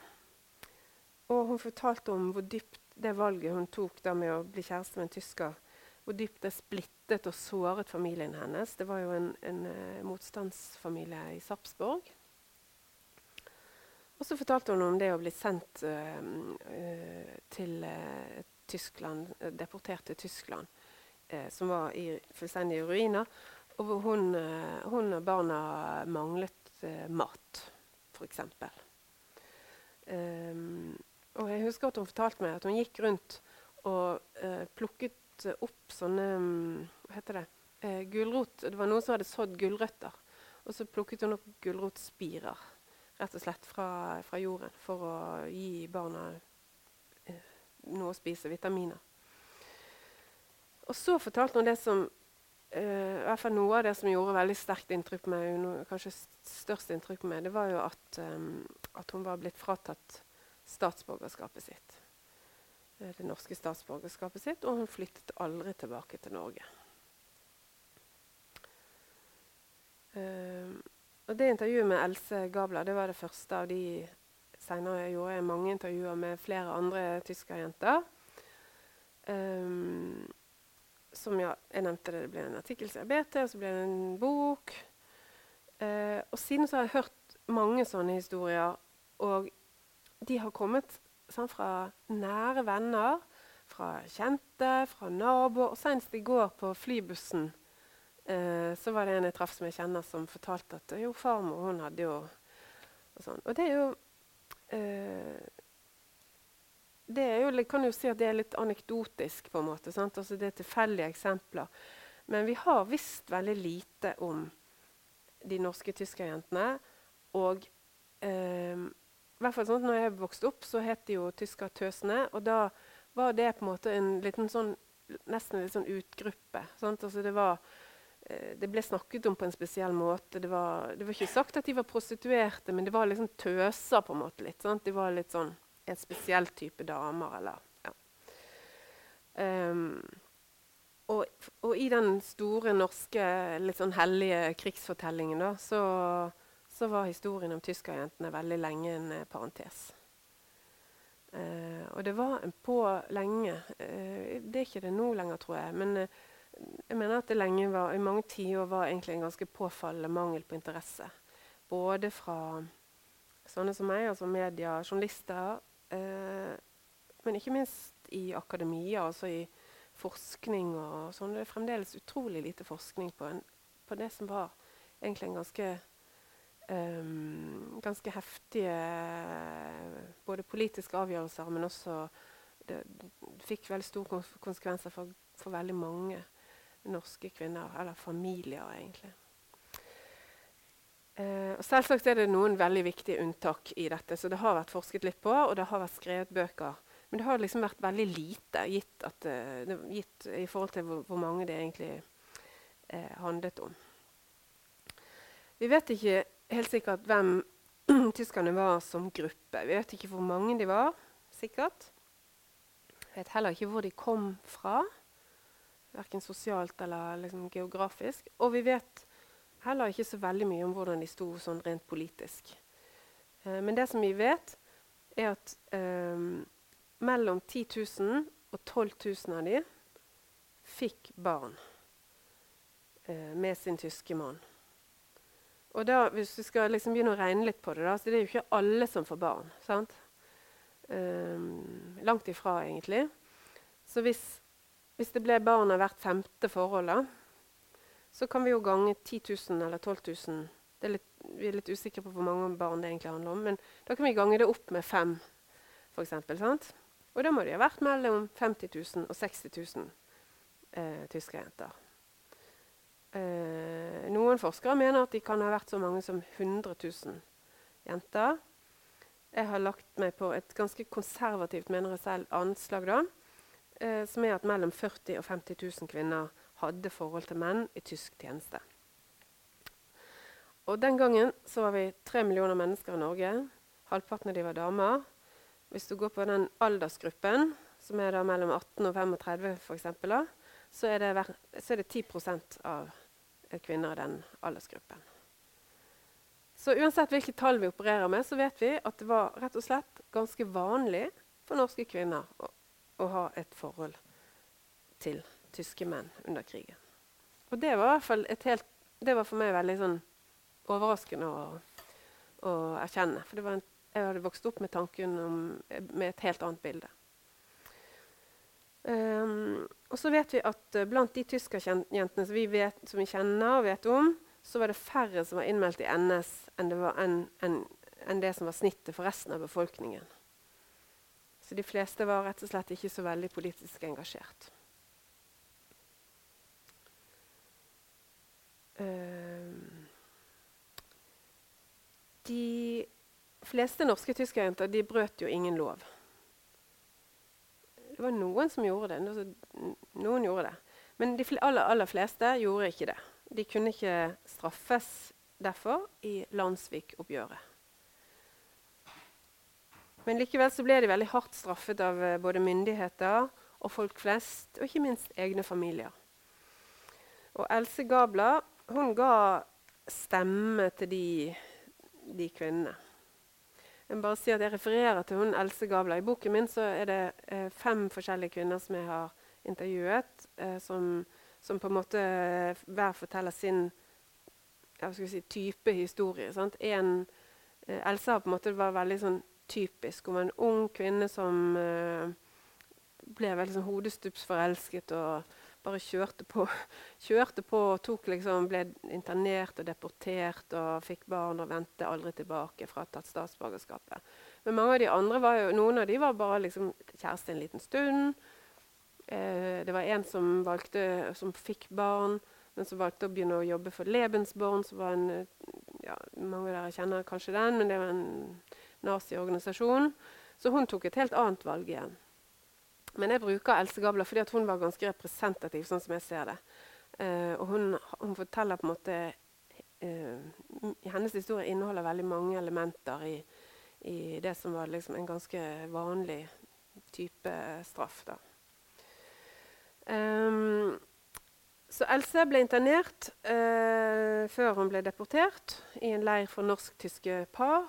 Og 1.30 1.52
hun 1.52 1.60
fortalte 1.62 2.10
om 2.10 2.32
hvor 2.34 2.42
dypt 2.42 2.80
det 3.02 3.14
valget 3.16 3.54
hun 3.54 3.68
tok 3.70 4.02
da 4.02 4.16
med 4.18 4.32
å 4.34 4.40
bli 4.42 4.64
kjæreste 4.66 4.98
med 4.98 5.06
en 5.06 5.12
tysker, 5.14 5.54
hvor 6.02 6.18
dypt 6.18 6.42
det 6.42 6.50
splittet 6.56 7.28
og 7.30 7.36
såret 7.38 7.90
familien 7.90 8.34
hennes. 8.34 8.74
Det 8.74 8.88
var 8.88 9.04
jo 9.04 9.14
en, 9.14 9.30
en 9.46 9.62
uh, 9.70 10.02
motstandsfamilie 10.10 11.22
i 11.36 11.40
Sarpsborg. 11.44 12.10
Og 14.18 14.26
så 14.26 14.38
fortalte 14.38 14.74
hun 14.74 14.82
om 14.88 14.98
det 14.98 15.12
å 15.14 15.22
bli 15.22 15.30
sendt 15.34 15.86
uh, 15.86 16.18
uh, 16.18 17.32
til 17.54 17.78
Tyskland, 18.66 19.34
deportert 19.54 20.06
til 20.08 20.16
Tyskland, 20.16 20.66
som 21.52 21.68
var 21.68 21.92
i 21.96 22.14
fullstendige 22.32 22.86
ruiner. 22.88 23.28
Og 23.80 23.92
hun, 24.04 24.34
hun 24.92 25.16
og 25.16 25.22
barna 25.24 25.60
manglet 26.04 26.84
mat, 27.08 27.62
f.eks. 28.12 28.42
Um, 30.12 30.92
og 31.40 31.48
jeg 31.48 31.64
husker 31.64 31.88
at 31.88 31.98
hun 32.00 32.08
fortalte 32.08 32.44
meg 32.44 32.58
at 32.58 32.66
hun 32.68 32.76
gikk 32.76 33.00
rundt 33.04 33.38
og 33.88 34.42
eh, 34.42 34.64
plukket 34.76 35.46
opp 35.64 35.94
sånne 35.94 36.26
mm, 36.38 36.82
Hva 37.06 37.16
heter 37.16 37.38
det? 37.40 37.46
Eh, 37.82 38.02
gulrot. 38.12 38.62
Det 38.62 38.78
var 38.78 38.90
noen 38.90 39.02
som 39.02 39.16
hadde 39.16 39.26
sådd 39.26 39.56
gulrøtter. 39.58 40.14
Og 40.62 40.76
så 40.76 40.86
plukket 40.86 41.24
hun 41.24 41.34
opp 41.38 41.48
gulrotspirer 41.64 42.68
rett 43.22 43.34
og 43.38 43.42
slett 43.42 43.66
fra, 43.66 43.86
fra, 44.26 44.38
jorden 44.40 44.70
for 44.82 45.02
å 45.06 45.14
gi 45.50 45.86
barna 45.90 46.28
eh, 47.26 47.48
noe 47.94 48.10
å 48.10 48.16
spise, 48.16 48.50
vitaminer. 48.50 48.98
Og 50.86 50.96
så 50.98 51.18
fortalte 51.22 51.60
hun 51.60 51.68
det 51.68 51.76
som 51.78 52.04
i 52.72 53.24
hvert 53.26 53.40
fall 53.40 53.52
Noe 53.52 53.78
av 53.78 53.82
det 53.84 53.92
som 53.98 54.08
gjorde 54.08 54.32
veldig 54.36 54.54
sterkt 54.56 54.92
inntrykk 54.94 55.26
på 55.26 55.32
meg, 55.32 55.66
kanskje 55.90 56.14
størst 56.48 56.92
inntrykk 56.94 57.20
på 57.20 57.28
meg, 57.28 57.42
det 57.44 57.52
var 57.52 57.68
jo 57.68 57.80
at, 57.82 58.20
um, 58.22 58.62
at 58.96 59.12
hun 59.12 59.26
var 59.26 59.40
blitt 59.40 59.60
fratatt 59.60 60.22
statsborgerskapet 60.64 61.66
sitt. 61.66 61.98
Eh, 63.02 63.12
det 63.18 63.26
norske 63.26 63.56
statsborgerskapet 63.58 64.42
sitt, 64.42 64.64
og 64.64 64.80
hun 64.80 64.88
flyttet 64.90 65.34
aldri 65.42 65.74
tilbake 65.76 66.20
til 66.22 66.36
Norge. 66.38 66.64
Uh, 70.16 70.76
og 71.28 71.38
det 71.38 71.52
intervjuet 71.52 71.88
med 71.88 72.02
Else 72.02 72.46
Gabler 72.52 72.84
det 72.84 72.96
var 72.96 73.08
det 73.08 73.16
første 73.16 73.62
av 73.62 73.70
de 73.70 73.84
Senere 74.62 75.08
gjorde 75.10 75.32
jeg 75.34 75.44
mange 75.44 75.72
intervjuer 75.72 76.18
med 76.20 76.38
flere 76.38 76.74
andre 76.76 77.00
tyskerjenter. 77.26 78.04
Um, 79.26 80.28
som 81.12 81.38
ja, 81.40 81.52
jeg 81.72 81.84
nevnte 81.84 82.14
det, 82.14 82.26
ble 82.32 82.46
en 82.46 82.58
artikkel 82.60 82.88
og 83.44 83.52
så 83.52 83.60
ble 83.60 83.72
det 83.72 83.84
en 83.84 84.18
bok. 84.20 84.74
Eh, 85.82 86.20
og 86.30 86.38
siden 86.40 86.68
så 86.68 86.78
har 86.78 86.88
jeg 86.88 86.96
hørt 86.96 87.36
mange 87.52 87.84
sånne 87.88 88.16
historier. 88.16 88.76
Og 89.22 89.48
de 90.22 90.38
har 90.38 90.54
kommet 90.54 90.98
sånn, 91.32 91.50
fra 91.50 91.90
nære 92.12 92.64
venner, 92.66 93.22
fra 93.72 93.94
kjente, 94.10 94.72
fra 94.90 95.10
naboer. 95.12 95.72
Og 95.72 95.80
senest 95.80 96.14
i 96.16 96.22
går 96.24 96.52
på 96.60 96.72
flybussen 96.76 97.50
eh, 98.26 98.72
så 98.78 98.94
var 98.94 99.08
det 99.08 99.18
en 99.18 99.28
jeg 99.28 99.36
traff 99.36 99.56
som 99.56 99.68
jeg 99.68 99.78
kjenner, 99.80 100.06
som 100.06 100.28
fortalte 100.30 100.80
at 100.80 100.96
jo, 101.00 101.12
farmor 101.16 101.68
hun 101.68 101.84
hadde 101.84 102.08
jo 102.08 102.22
Og, 103.12 103.20
sånn. 103.20 103.42
og 103.44 103.56
det 103.58 103.64
er 103.68 103.74
jo 103.76 103.88
eh, 104.72 105.61
det 107.14 107.26
er 107.26 107.44
jo, 107.44 107.64
kan 107.68 107.84
jo 107.86 107.92
si 107.94 108.10
at 108.10 108.18
det 108.20 108.28
er 108.28 108.38
litt 108.38 108.56
anekdotisk, 108.60 109.50
på 109.52 109.60
en 109.60 109.68
måte. 109.70 109.92
Altså 109.94 110.38
det 110.38 110.48
er 110.48 110.56
tilfeldige 110.62 111.10
eksempler. 111.12 111.84
Men 112.32 112.46
vi 112.46 112.56
har 112.58 112.88
visst 112.88 113.30
veldig 113.30 113.56
lite 113.58 114.14
om 114.24 114.46
de 115.44 115.58
norske 115.58 115.94
tyskerjentene. 115.96 116.66
Og 117.38 117.64
eh, 118.22 118.88
hvert 119.42 119.56
fall 119.56 119.68
sånn, 119.68 119.86
når 119.86 119.98
jeg 119.98 120.16
vokste 120.20 120.48
opp, 120.50 120.66
så 120.66 120.82
het 120.84 121.04
de 121.08 121.18
jo 121.18 121.28
Tyskertøsene. 121.36 122.26
Og 122.32 122.44
da 122.46 122.66
var 123.18 123.34
det 123.36 123.50
på 123.58 123.66
en 123.66 123.72
måte 123.72 123.94
en 123.94 124.12
liten 124.24 124.50
sånn 124.52 124.74
nesten 125.28 125.60
en 125.60 125.72
sånn 125.72 125.88
utgruppe. 125.92 126.62
Altså 126.80 127.24
det 127.24 127.34
var 127.36 127.58
eh, 128.24 128.54
det 128.56 128.70
ble 128.70 128.80
snakket 128.84 129.26
om 129.28 129.36
på 129.36 129.44
en 129.44 129.54
spesiell 129.54 129.92
måte. 129.96 130.40
Det 130.40 130.48
var, 130.48 130.94
det 130.96 131.04
var, 131.04 131.16
ikke 131.16 131.28
sagt 131.28 131.58
at 131.60 131.68
de 131.68 131.76
var 131.76 131.88
prostituerte, 131.88 132.72
men 132.72 132.86
det 132.86 132.94
var 132.94 133.10
liksom 133.10 133.28
tøser 133.36 134.06
på 134.06 134.16
en 134.16 134.22
måte 134.22 134.46
litt. 134.46 134.62
Sant? 134.62 134.84
De 134.86 134.94
var 134.96 135.12
litt 135.12 135.34
sånn 135.34 135.52
en 135.86 135.98
spesiell 135.98 136.46
type 136.56 136.84
damer, 136.86 137.38
eller 137.38 137.62
ja. 137.86 137.94
Um, 139.42 140.02
og, 141.12 141.24
og, 141.60 141.72
i 141.76 141.88
den 141.92 142.20
store 142.24 142.74
norske, 142.76 143.24
litt 143.60 143.80
sånn 143.80 143.94
hellige 143.96 144.52
krigsfortellingen, 144.60 145.42
da, 145.42 145.50
så, 145.60 145.80
så 146.72 146.88
var 146.92 147.08
historien 147.10 147.52
om 147.56 147.62
tyskerjentene 147.64 148.32
veldig 148.32 148.60
lenge 148.60 148.94
en 148.94 149.10
eh, 149.18 149.26
parentes. 149.28 149.90
Uh, 151.32 151.88
og 151.96 152.04
det 152.04 152.12
var 152.12 152.42
en 152.44 152.52
på 152.52 152.76
lenge. 153.16 153.54
Uh, 153.80 154.36
det 154.44 154.60
er 154.60 154.66
ikke 154.66 154.84
det 154.84 154.92
nå 154.92 155.14
lenger, 155.16 155.40
tror 155.40 155.56
jeg. 155.56 155.74
Men 155.80 155.96
uh, 156.04 156.20
jeg 156.88 156.98
mener 157.00 157.18
at 157.18 157.28
det 157.32 157.38
lenge 157.38 157.70
var, 157.72 157.94
i 157.96 158.02
mange 158.02 158.26
tiår 158.28 158.68
var 158.68 158.86
egentlig 158.86 159.16
en 159.16 159.26
ganske 159.26 159.48
påfallende 159.48 160.12
mangel 160.12 160.44
på 160.44 160.58
interesse. 160.58 161.08
Både 161.72 162.10
fra 162.12 162.36
sånne 163.48 163.72
som 163.74 163.88
meg, 163.88 164.10
altså 164.10 164.28
media, 164.28 164.78
journalister, 164.84 165.60
men 165.92 167.38
ikke 167.38 167.54
minst 167.54 168.08
i 168.12 168.32
akademia, 168.36 169.06
altså 169.06 169.28
i 169.30 169.42
forskning 170.00 170.74
og 170.78 171.12
sånn. 171.14 171.36
Det 171.36 171.44
er 171.44 171.50
fremdeles 171.50 171.96
utrolig 171.98 172.42
lite 172.46 172.64
forskning 172.66 173.12
på, 173.16 173.28
en, 173.28 173.42
på 173.88 173.98
det 174.00 174.08
som 174.14 174.30
var 174.30 174.52
egentlig 175.02 175.28
en 175.28 175.40
ganske 175.40 175.68
um, 176.70 177.80
ganske 177.82 178.10
heftige 178.10 178.76
både 180.24 180.42
politiske 180.42 180.98
avgjørelser, 180.98 181.50
men 181.50 181.64
også 181.64 181.96
det, 182.68 182.82
det 182.86 183.10
fikk 183.46 183.70
veldig 183.70 183.86
store 183.86 184.22
konsekvenser 184.40 184.94
for, 184.94 185.10
for, 185.36 185.50
veldig 185.50 185.74
mange 185.74 186.20
norske 186.84 187.30
kvinner, 187.30 187.74
eller 187.80 187.94
familier, 187.94 188.64
egentlig. 188.76 189.12
Og 191.12 191.60
Selvsagt 191.66 192.06
er 192.08 192.16
det 192.22 192.30
noen 192.32 192.54
veldig 192.56 192.82
viktige 192.86 193.20
unntak 193.20 193.74
i 193.76 193.84
dette, 193.92 194.16
så 194.16 194.30
det 194.32 194.38
har 194.40 194.56
vært 194.56 194.72
forsket 194.72 195.04
litt 195.04 195.18
på, 195.20 195.32
og 195.32 195.52
det 195.58 195.66
har 195.68 195.82
vært 195.82 195.98
skrevet 195.98 196.32
bøker. 196.32 196.78
Men 197.12 197.20
det 197.20 197.26
har 197.26 197.42
liksom 197.42 197.60
vært 197.66 197.82
veldig 197.84 198.06
lite 198.08 198.62
gitt, 198.72 199.04
at, 199.04 199.26
uh, 199.28 199.72
gitt 199.92 200.30
i 200.32 200.46
forhold 200.48 200.72
til 200.72 200.86
hvor, 200.88 201.02
hvor 201.04 201.20
mange 201.20 201.44
det 201.44 201.58
egentlig 201.58 201.90
eh, 202.88 203.12
handlet 203.20 203.60
om. 203.60 203.74
Vi 205.60 205.68
vet 205.68 205.92
ikke 205.92 206.22
helt 206.56 206.72
sikkert 206.72 207.04
hvem 207.06 207.34
tyskerne 208.16 208.54
var 208.56 208.80
som 208.80 209.10
gruppe. 209.12 209.60
Vi 209.68 209.76
vet 209.76 209.92
ikke 209.92 210.08
hvor 210.08 210.24
mange 210.24 210.56
de 210.58 210.66
var, 210.70 210.96
sikkert. 211.36 211.90
Vi 212.88 213.20
vet 213.20 213.32
heller 213.36 213.52
ikke 213.52 213.68
hvor 213.74 213.84
de 213.84 213.92
kom 213.92 214.30
fra, 214.48 214.80
verken 215.92 216.24
sosialt 216.24 216.80
eller 216.80 217.20
liksom 217.26 217.50
geografisk. 217.52 218.32
Og 218.40 218.54
vi 218.56 218.64
vet 218.72 219.04
heller 219.66 219.92
ikke 219.92 220.06
så 220.06 220.18
veldig 220.22 220.48
mye 220.50 220.66
om 220.66 220.74
hvordan 220.76 221.02
de 221.02 221.08
sto 221.10 221.28
sånn 221.40 221.62
rent 221.64 221.84
politisk. 221.88 222.52
Eh, 223.44 223.60
men 223.62 223.76
det 223.78 223.88
som 223.90 224.02
vi 224.02 224.12
vet, 224.16 224.56
er 225.16 225.34
at 225.34 225.56
eh, 225.74 226.28
mellom 227.02 227.42
10 227.46 227.66
000 228.00 228.24
og 228.52 228.64
12 228.64 228.94
000 229.28 229.38
av 229.38 229.44
de 229.48 229.60
fikk 230.62 231.12
barn 231.16 231.54
eh, 233.04 233.32
med 233.34 233.58
sin 233.58 233.78
tyske 233.80 234.16
mann. 234.16 234.38
Og 235.72 235.86
da, 235.88 236.04
hvis 236.12 236.34
du 236.36 236.42
skal 236.44 236.72
liksom 236.72 236.92
begynne 236.92 237.14
å 237.14 237.18
regne 237.18 237.46
litt 237.48 237.62
på 237.64 237.72
det, 237.76 237.86
da, 237.86 237.96
så 237.96 238.10
det 238.10 238.18
er 238.18 238.24
jo 238.26 238.30
ikke 238.30 238.58
alle 238.58 238.86
som 238.90 239.06
får 239.08 239.20
barn. 239.20 239.52
sant? 239.64 239.94
Um, 240.92 241.96
langt 242.04 242.26
ifra, 242.28 242.58
egentlig. 242.66 243.06
Så 243.88 244.02
hvis, 244.04 244.20
hvis 245.00 245.14
det 245.14 245.22
ble 245.24 245.38
barn 245.40 245.72
av 245.72 245.80
hvert 245.80 245.96
femte 246.02 246.50
forhold, 246.52 246.92
da, 246.92 246.98
så 248.12 248.28
kan 248.28 248.44
vi 248.44 248.52
jo 248.52 248.60
gange 248.60 248.94
10 248.94 249.20
000 249.50 249.62
eller 249.66 249.78
12 249.78 249.96
000. 250.28 250.48
Litt, 250.92 251.06
vi 251.38 251.48
er 251.48 251.56
litt 251.56 251.70
usikre 251.70 252.02
på 252.04 252.12
hvor 252.12 252.26
mange 252.26 252.50
barn 252.58 252.82
det 252.82 252.90
egentlig 252.90 253.12
handler 253.12 253.32
om, 253.32 253.44
men 253.46 253.58
da 253.86 253.96
kan 253.96 254.04
vi 254.04 254.14
gange 254.16 254.38
det 254.42 254.48
opp 254.50 254.72
med 254.74 254.84
fem. 254.84 255.16
Eksempel. 256.00 256.40
Og 257.12 257.24
da 257.24 257.30
må 257.32 257.44
de 257.44 257.52
ha 257.52 257.60
vært 257.60 257.82
mellom 257.84 258.26
50 258.38 258.72
000 258.72 259.08
og 259.08 259.16
60 259.16 259.52
000 259.76 259.88
eh, 260.80 261.02
tyske 261.12 261.36
jenter. 261.36 261.72
Eh, 263.12 264.08
noen 264.12 264.40
forskere 264.40 264.76
mener 264.78 265.04
at 265.04 265.12
de 265.12 265.20
kan 265.24 265.40
ha 265.44 265.50
vært 265.52 265.72
så 265.72 265.80
mange 265.80 266.00
som 266.04 266.22
100 266.38 266.72
000 266.72 267.18
jenter. 267.88 268.40
Jeg 269.32 269.48
har 269.48 269.60
lagt 269.60 269.88
meg 270.00 270.16
på 270.16 270.32
et 270.36 270.54
ganske 270.56 270.84
konservativt 270.92 271.70
mener 271.72 271.94
jeg 271.94 272.04
selv, 272.04 272.26
anslag, 272.36 272.88
da, 272.88 273.02
eh, 273.80 274.04
som 274.08 274.24
er 274.24 274.36
at 274.36 274.48
mellom 274.48 274.72
40 274.72 275.16
000 275.16 275.20
og 275.20 275.28
50 275.28 275.60
000 275.80 275.92
kvinner 275.92 276.32
hadde 276.62 276.92
forhold 276.94 277.26
til 277.28 277.40
menn 277.42 277.66
i 277.76 277.82
tysk 277.84 278.14
tjeneste. 278.20 278.60
Og 280.70 280.78
Den 280.80 280.96
gangen 280.96 281.32
så 281.46 281.66
var 281.66 281.74
vi 281.74 281.92
tre 282.06 282.22
millioner 282.24 282.54
mennesker 282.54 282.94
i 282.94 283.00
Norge. 283.00 283.32
Halvparten 283.90 284.30
av 284.30 284.36
de 284.36 284.44
var 284.46 284.54
damer. 284.56 285.02
Hvis 285.74 285.88
du 285.90 285.96
går 285.96 286.12
på 286.14 286.24
den 286.28 286.48
aldersgruppen, 286.62 287.54
som 287.82 288.00
er 288.00 288.14
da 288.14 288.22
mellom 288.22 288.52
18 288.54 288.86
og 288.86 288.94
35 288.94 289.56
f.eks., 289.58 289.86
så, 290.72 290.86
er 290.88 291.02
det, 291.02 291.24
så 291.58 291.74
er 291.74 291.82
det 291.82 291.88
10% 291.90 292.60
av 292.64 292.92
kvinner 293.64 293.92
i 293.92 294.00
den 294.00 294.14
aldersgruppen. 294.40 295.02
Så 296.54 296.76
uansett 296.78 297.10
hvilke 297.10 297.34
tall 297.34 297.58
vi 297.58 297.68
opererer 297.72 298.08
med, 298.08 298.22
så 298.26 298.38
vet 298.38 298.62
vi 298.62 298.70
at 298.78 298.98
det 299.00 299.08
var 299.08 299.34
rett 299.42 299.56
og 299.58 299.64
slett 299.66 300.02
ganske 300.14 300.46
vanlig 300.46 301.08
for 301.48 301.58
norske 301.58 301.88
kvinner 301.90 302.28
å, 302.38 302.48
å 303.02 303.08
ha 303.10 303.28
et 303.36 303.56
forhold 303.58 303.98
til 305.02 305.18
tyske 305.54 305.86
menn 305.88 306.08
under 306.24 306.46
krigen. 306.46 306.78
Og 307.52 307.60
det 307.60 307.74
var, 307.76 308.00
helt, 308.44 308.64
det 309.04 309.14
var 309.16 309.28
for 309.28 309.40
meg 309.40 309.52
veldig 309.52 309.76
sånn 309.80 309.98
overraskende 310.72 311.28
å, 311.28 311.44
å 312.48 312.52
erkjenne. 312.80 313.24
For 313.28 313.52
en, 313.52 313.62
jeg 313.92 314.08
hadde 314.08 314.24
vokst 314.24 314.46
opp 314.48 314.62
med 314.64 314.72
tanken 314.72 315.18
om, 315.20 315.38
med 315.92 316.08
et 316.08 316.24
helt 316.24 316.44
annet 316.46 316.62
bilde. 316.64 316.88
Um, 318.82 319.68
og 319.92 320.00
så 320.00 320.10
vet 320.10 320.32
vi 320.34 320.40
at 320.42 320.78
uh, 320.80 320.88
blant 320.90 321.12
de 321.14 321.22
tyskerjentene 321.28 322.24
som, 322.26 322.80
som 322.88 322.98
vi 322.98 323.06
kjenner 323.06 323.60
og 323.60 323.66
vet 323.68 323.86
om, 323.86 324.10
så 324.42 324.58
var 324.58 324.72
det 324.72 324.78
færre 324.80 325.22
som 325.26 325.38
var 325.38 325.46
innmeldt 325.46 325.84
i 325.84 325.86
NS 325.86 326.32
enn 326.58 326.72
det, 326.72 326.78
en, 326.98 327.20
en, 327.46 327.60
enn 328.10 328.24
det 328.24 328.32
som 328.34 328.48
var 328.48 328.56
snittet 328.56 328.96
for 328.96 329.06
resten 329.06 329.36
av 329.36 329.44
befolkningen. 329.44 330.02
Så 331.42 331.54
de 331.54 331.62
fleste 331.66 332.06
var 332.08 332.24
rett 332.26 332.42
og 332.42 332.50
slett 332.50 332.74
ikke 332.74 332.90
så 332.90 333.04
veldig 333.06 333.30
politisk 333.30 333.86
engasjert. 333.86 334.50
De 342.26 342.86
fleste 343.44 343.84
norske 343.84 344.14
tyskerjenter 344.16 344.70
de 344.70 344.84
brøt 344.86 345.22
jo 345.22 345.28
ingen 345.28 345.58
lov. 345.58 345.82
Det 347.92 348.00
var 348.00 348.14
noen 348.16 348.50
som 348.50 348.64
gjorde 348.64 348.96
det. 348.96 349.26
Noen 350.00 350.24
gjorde 350.24 350.48
det. 350.48 350.54
Men 351.02 351.16
de 351.18 351.26
aller, 351.40 351.62
aller 351.62 351.88
fleste 351.90 352.36
gjorde 352.40 352.70
ikke 352.72 352.88
det. 352.92 352.98
De 353.32 353.44
kunne 353.48 353.72
ikke 353.72 353.96
straffes 354.28 355.12
derfor 355.42 355.88
i 356.06 356.22
landssvikoppgjøret. 356.36 357.48
Men 360.06 360.18
likevel 360.18 360.50
så 360.50 360.64
ble 360.66 360.80
de 360.82 360.90
veldig 360.90 361.08
hardt 361.12 361.36
straffet 361.36 361.80
av 361.84 362.00
uh, 362.00 362.18
både 362.22 362.42
myndigheter 362.42 363.28
og 363.62 363.70
folk 363.70 364.00
flest, 364.02 364.56
og 364.58 364.66
ikke 364.66 364.82
minst 364.82 365.12
egne 365.14 365.44
familier. 365.46 365.92
Og 367.38 367.46
Else 367.54 367.84
Gabler 367.88 368.42
hun 368.68 368.94
ga 368.94 369.42
stemme 369.88 370.70
til 370.78 370.90
de, 370.90 371.34
de 372.18 372.28
kvinnene. 372.28 372.74
Jeg 373.88 374.00
bare 374.02 374.16
si 374.16 374.30
at 374.32 374.40
jeg 374.40 374.52
refererer 374.54 375.02
til 375.02 375.18
hun 375.20 375.34
Else 375.36 375.66
Gabler. 375.66 375.96
I 376.00 376.04
boken 376.06 376.32
min 376.32 376.46
er 376.56 376.84
det 376.88 377.12
eh, 377.28 377.50
fem 377.50 377.90
forskjellige 377.90 378.30
kvinner 378.30 378.58
som 378.58 378.76
jeg 378.76 378.86
har 378.86 379.10
intervjuet, 379.44 380.26
eh, 380.38 380.58
som, 380.60 381.04
som, 381.40 381.58
på 381.58 381.68
en 381.68 381.74
måte 381.76 382.00
eh, 382.00 382.62
hver 382.66 382.92
forteller 382.92 383.30
sin 383.30 383.70
si, 384.92 385.20
type 385.20 385.72
historie. 385.72 386.32
En, 386.60 387.06
eh, 387.66 387.90
Else 387.90 388.10
har 388.10 388.18
på 388.20 388.30
en 388.30 388.36
måte 388.36 388.56
var 388.56 388.72
veldig 388.72 388.98
sånn 388.98 389.22
typisk. 389.48 390.06
Hun 390.06 390.14
var 390.14 390.22
en 390.22 390.36
ung 390.38 390.68
kvinne 390.72 391.08
som 391.08 391.56
eh, 391.56 392.08
ble 393.12 393.36
veldig 393.36 393.58
sånn 393.58 393.68
hodestups 393.68 394.24
forelsket. 394.24 394.92
og 394.92 395.22
bare 395.62 395.80
kjørte 395.82 396.26
på, 396.28 396.46
kjørte 397.06 397.44
på 397.46 397.60
og 397.72 397.82
tok 397.86 398.10
liksom, 398.12 398.48
ble 398.50 398.64
internert 398.90 399.62
og 399.62 399.68
deportert 399.68 400.56
og 400.58 400.84
fikk 400.86 401.06
barn 401.10 401.42
og 401.42 401.50
vendte 401.52 401.88
aldri 401.88 402.12
tilbake 402.18 402.68
fratatt 402.70 403.08
statsborgerskapet. 403.10 404.12
Men 404.44 404.58
mange 404.58 404.76
av 404.76 404.82
de 404.82 404.92
andre 404.92 405.22
var 405.22 405.40
jo, 405.40 405.50
noen 405.56 405.82
av 405.82 405.88
de 405.90 405.98
var 406.02 406.18
bare 406.18 406.44
liksom, 406.46 406.72
kjæreste 406.96 407.34
en 407.34 407.42
liten 407.42 407.62
stund. 407.62 408.22
Eh, 409.06 409.62
det 409.66 409.74
var 409.74 409.88
en 409.94 410.04
som, 410.08 410.32
valgte, 410.46 410.84
som 411.18 411.34
fikk 411.36 411.68
barn, 411.70 412.18
men 412.54 412.68
som 412.68 412.80
valgte 412.80 413.08
å 413.08 413.12
begynne 413.12 413.40
å 413.40 413.46
jobbe 413.46 413.72
for 413.72 413.88
Lebensborn. 413.88 414.64
som 414.64 414.82
var 414.82 414.96
en, 414.98 415.26
ja, 415.84 415.96
Mange 416.16 416.50
av 416.50 416.58
dere 416.58 416.74
kjenner 416.74 417.06
kanskje 417.08 417.36
den, 417.36 417.58
men 417.58 417.70
det 417.70 417.78
var 417.80 417.94
en 417.94 418.40
naziorganisasjon. 418.84 419.92
Så 420.38 420.50
hun 420.50 420.66
tok 420.66 420.88
et 420.88 420.98
helt 420.98 421.14
annet 421.16 421.44
valg 421.46 421.70
igjen. 421.70 421.94
Men 423.00 423.14
jeg 423.14 423.22
bruker 423.22 423.56
Else 423.56 423.80
Gabler 423.80 424.08
fordi 424.08 424.24
hun 424.32 424.46
var 424.46 424.60
ganske 424.60 424.88
representativ. 424.88 425.64
sånn 425.68 425.80
som 425.80 425.94
jeg 425.96 426.04
ser 426.04 426.32
det. 426.32 426.38
Uh, 427.00 427.34
og 427.40 427.46
hun, 427.48 427.78
hun, 428.02 428.14
forteller 428.16 428.60
på 428.60 428.66
en 428.66 428.72
måte 428.74 428.96
uh, 429.80 430.74
Hennes 430.92 431.14
historie 431.16 431.48
inneholder 431.48 431.86
veldig 431.86 432.04
mange 432.04 432.36
elementer 432.36 433.04
i, 433.08 433.14
i 433.88 434.20
det 434.20 434.34
som 434.36 434.52
var 434.52 434.68
liksom 434.68 434.98
en 434.98 435.08
ganske 435.08 435.40
vanlig 435.72 436.20
type 436.92 437.32
straff. 437.64 438.04
da. 438.06 438.18
Um, 439.88 440.78
så 441.72 441.88
Else 441.88 442.26
ble 442.28 442.42
internert 442.44 443.08
uh, 443.24 444.28
før 444.28 444.58
hun 444.60 444.68
ble 444.68 444.84
deportert, 444.84 445.56
i 445.80 445.94
en 445.96 446.04
leir 446.04 446.28
for 446.28 446.44
norsk-tyske 446.44 447.24
par. 447.32 447.64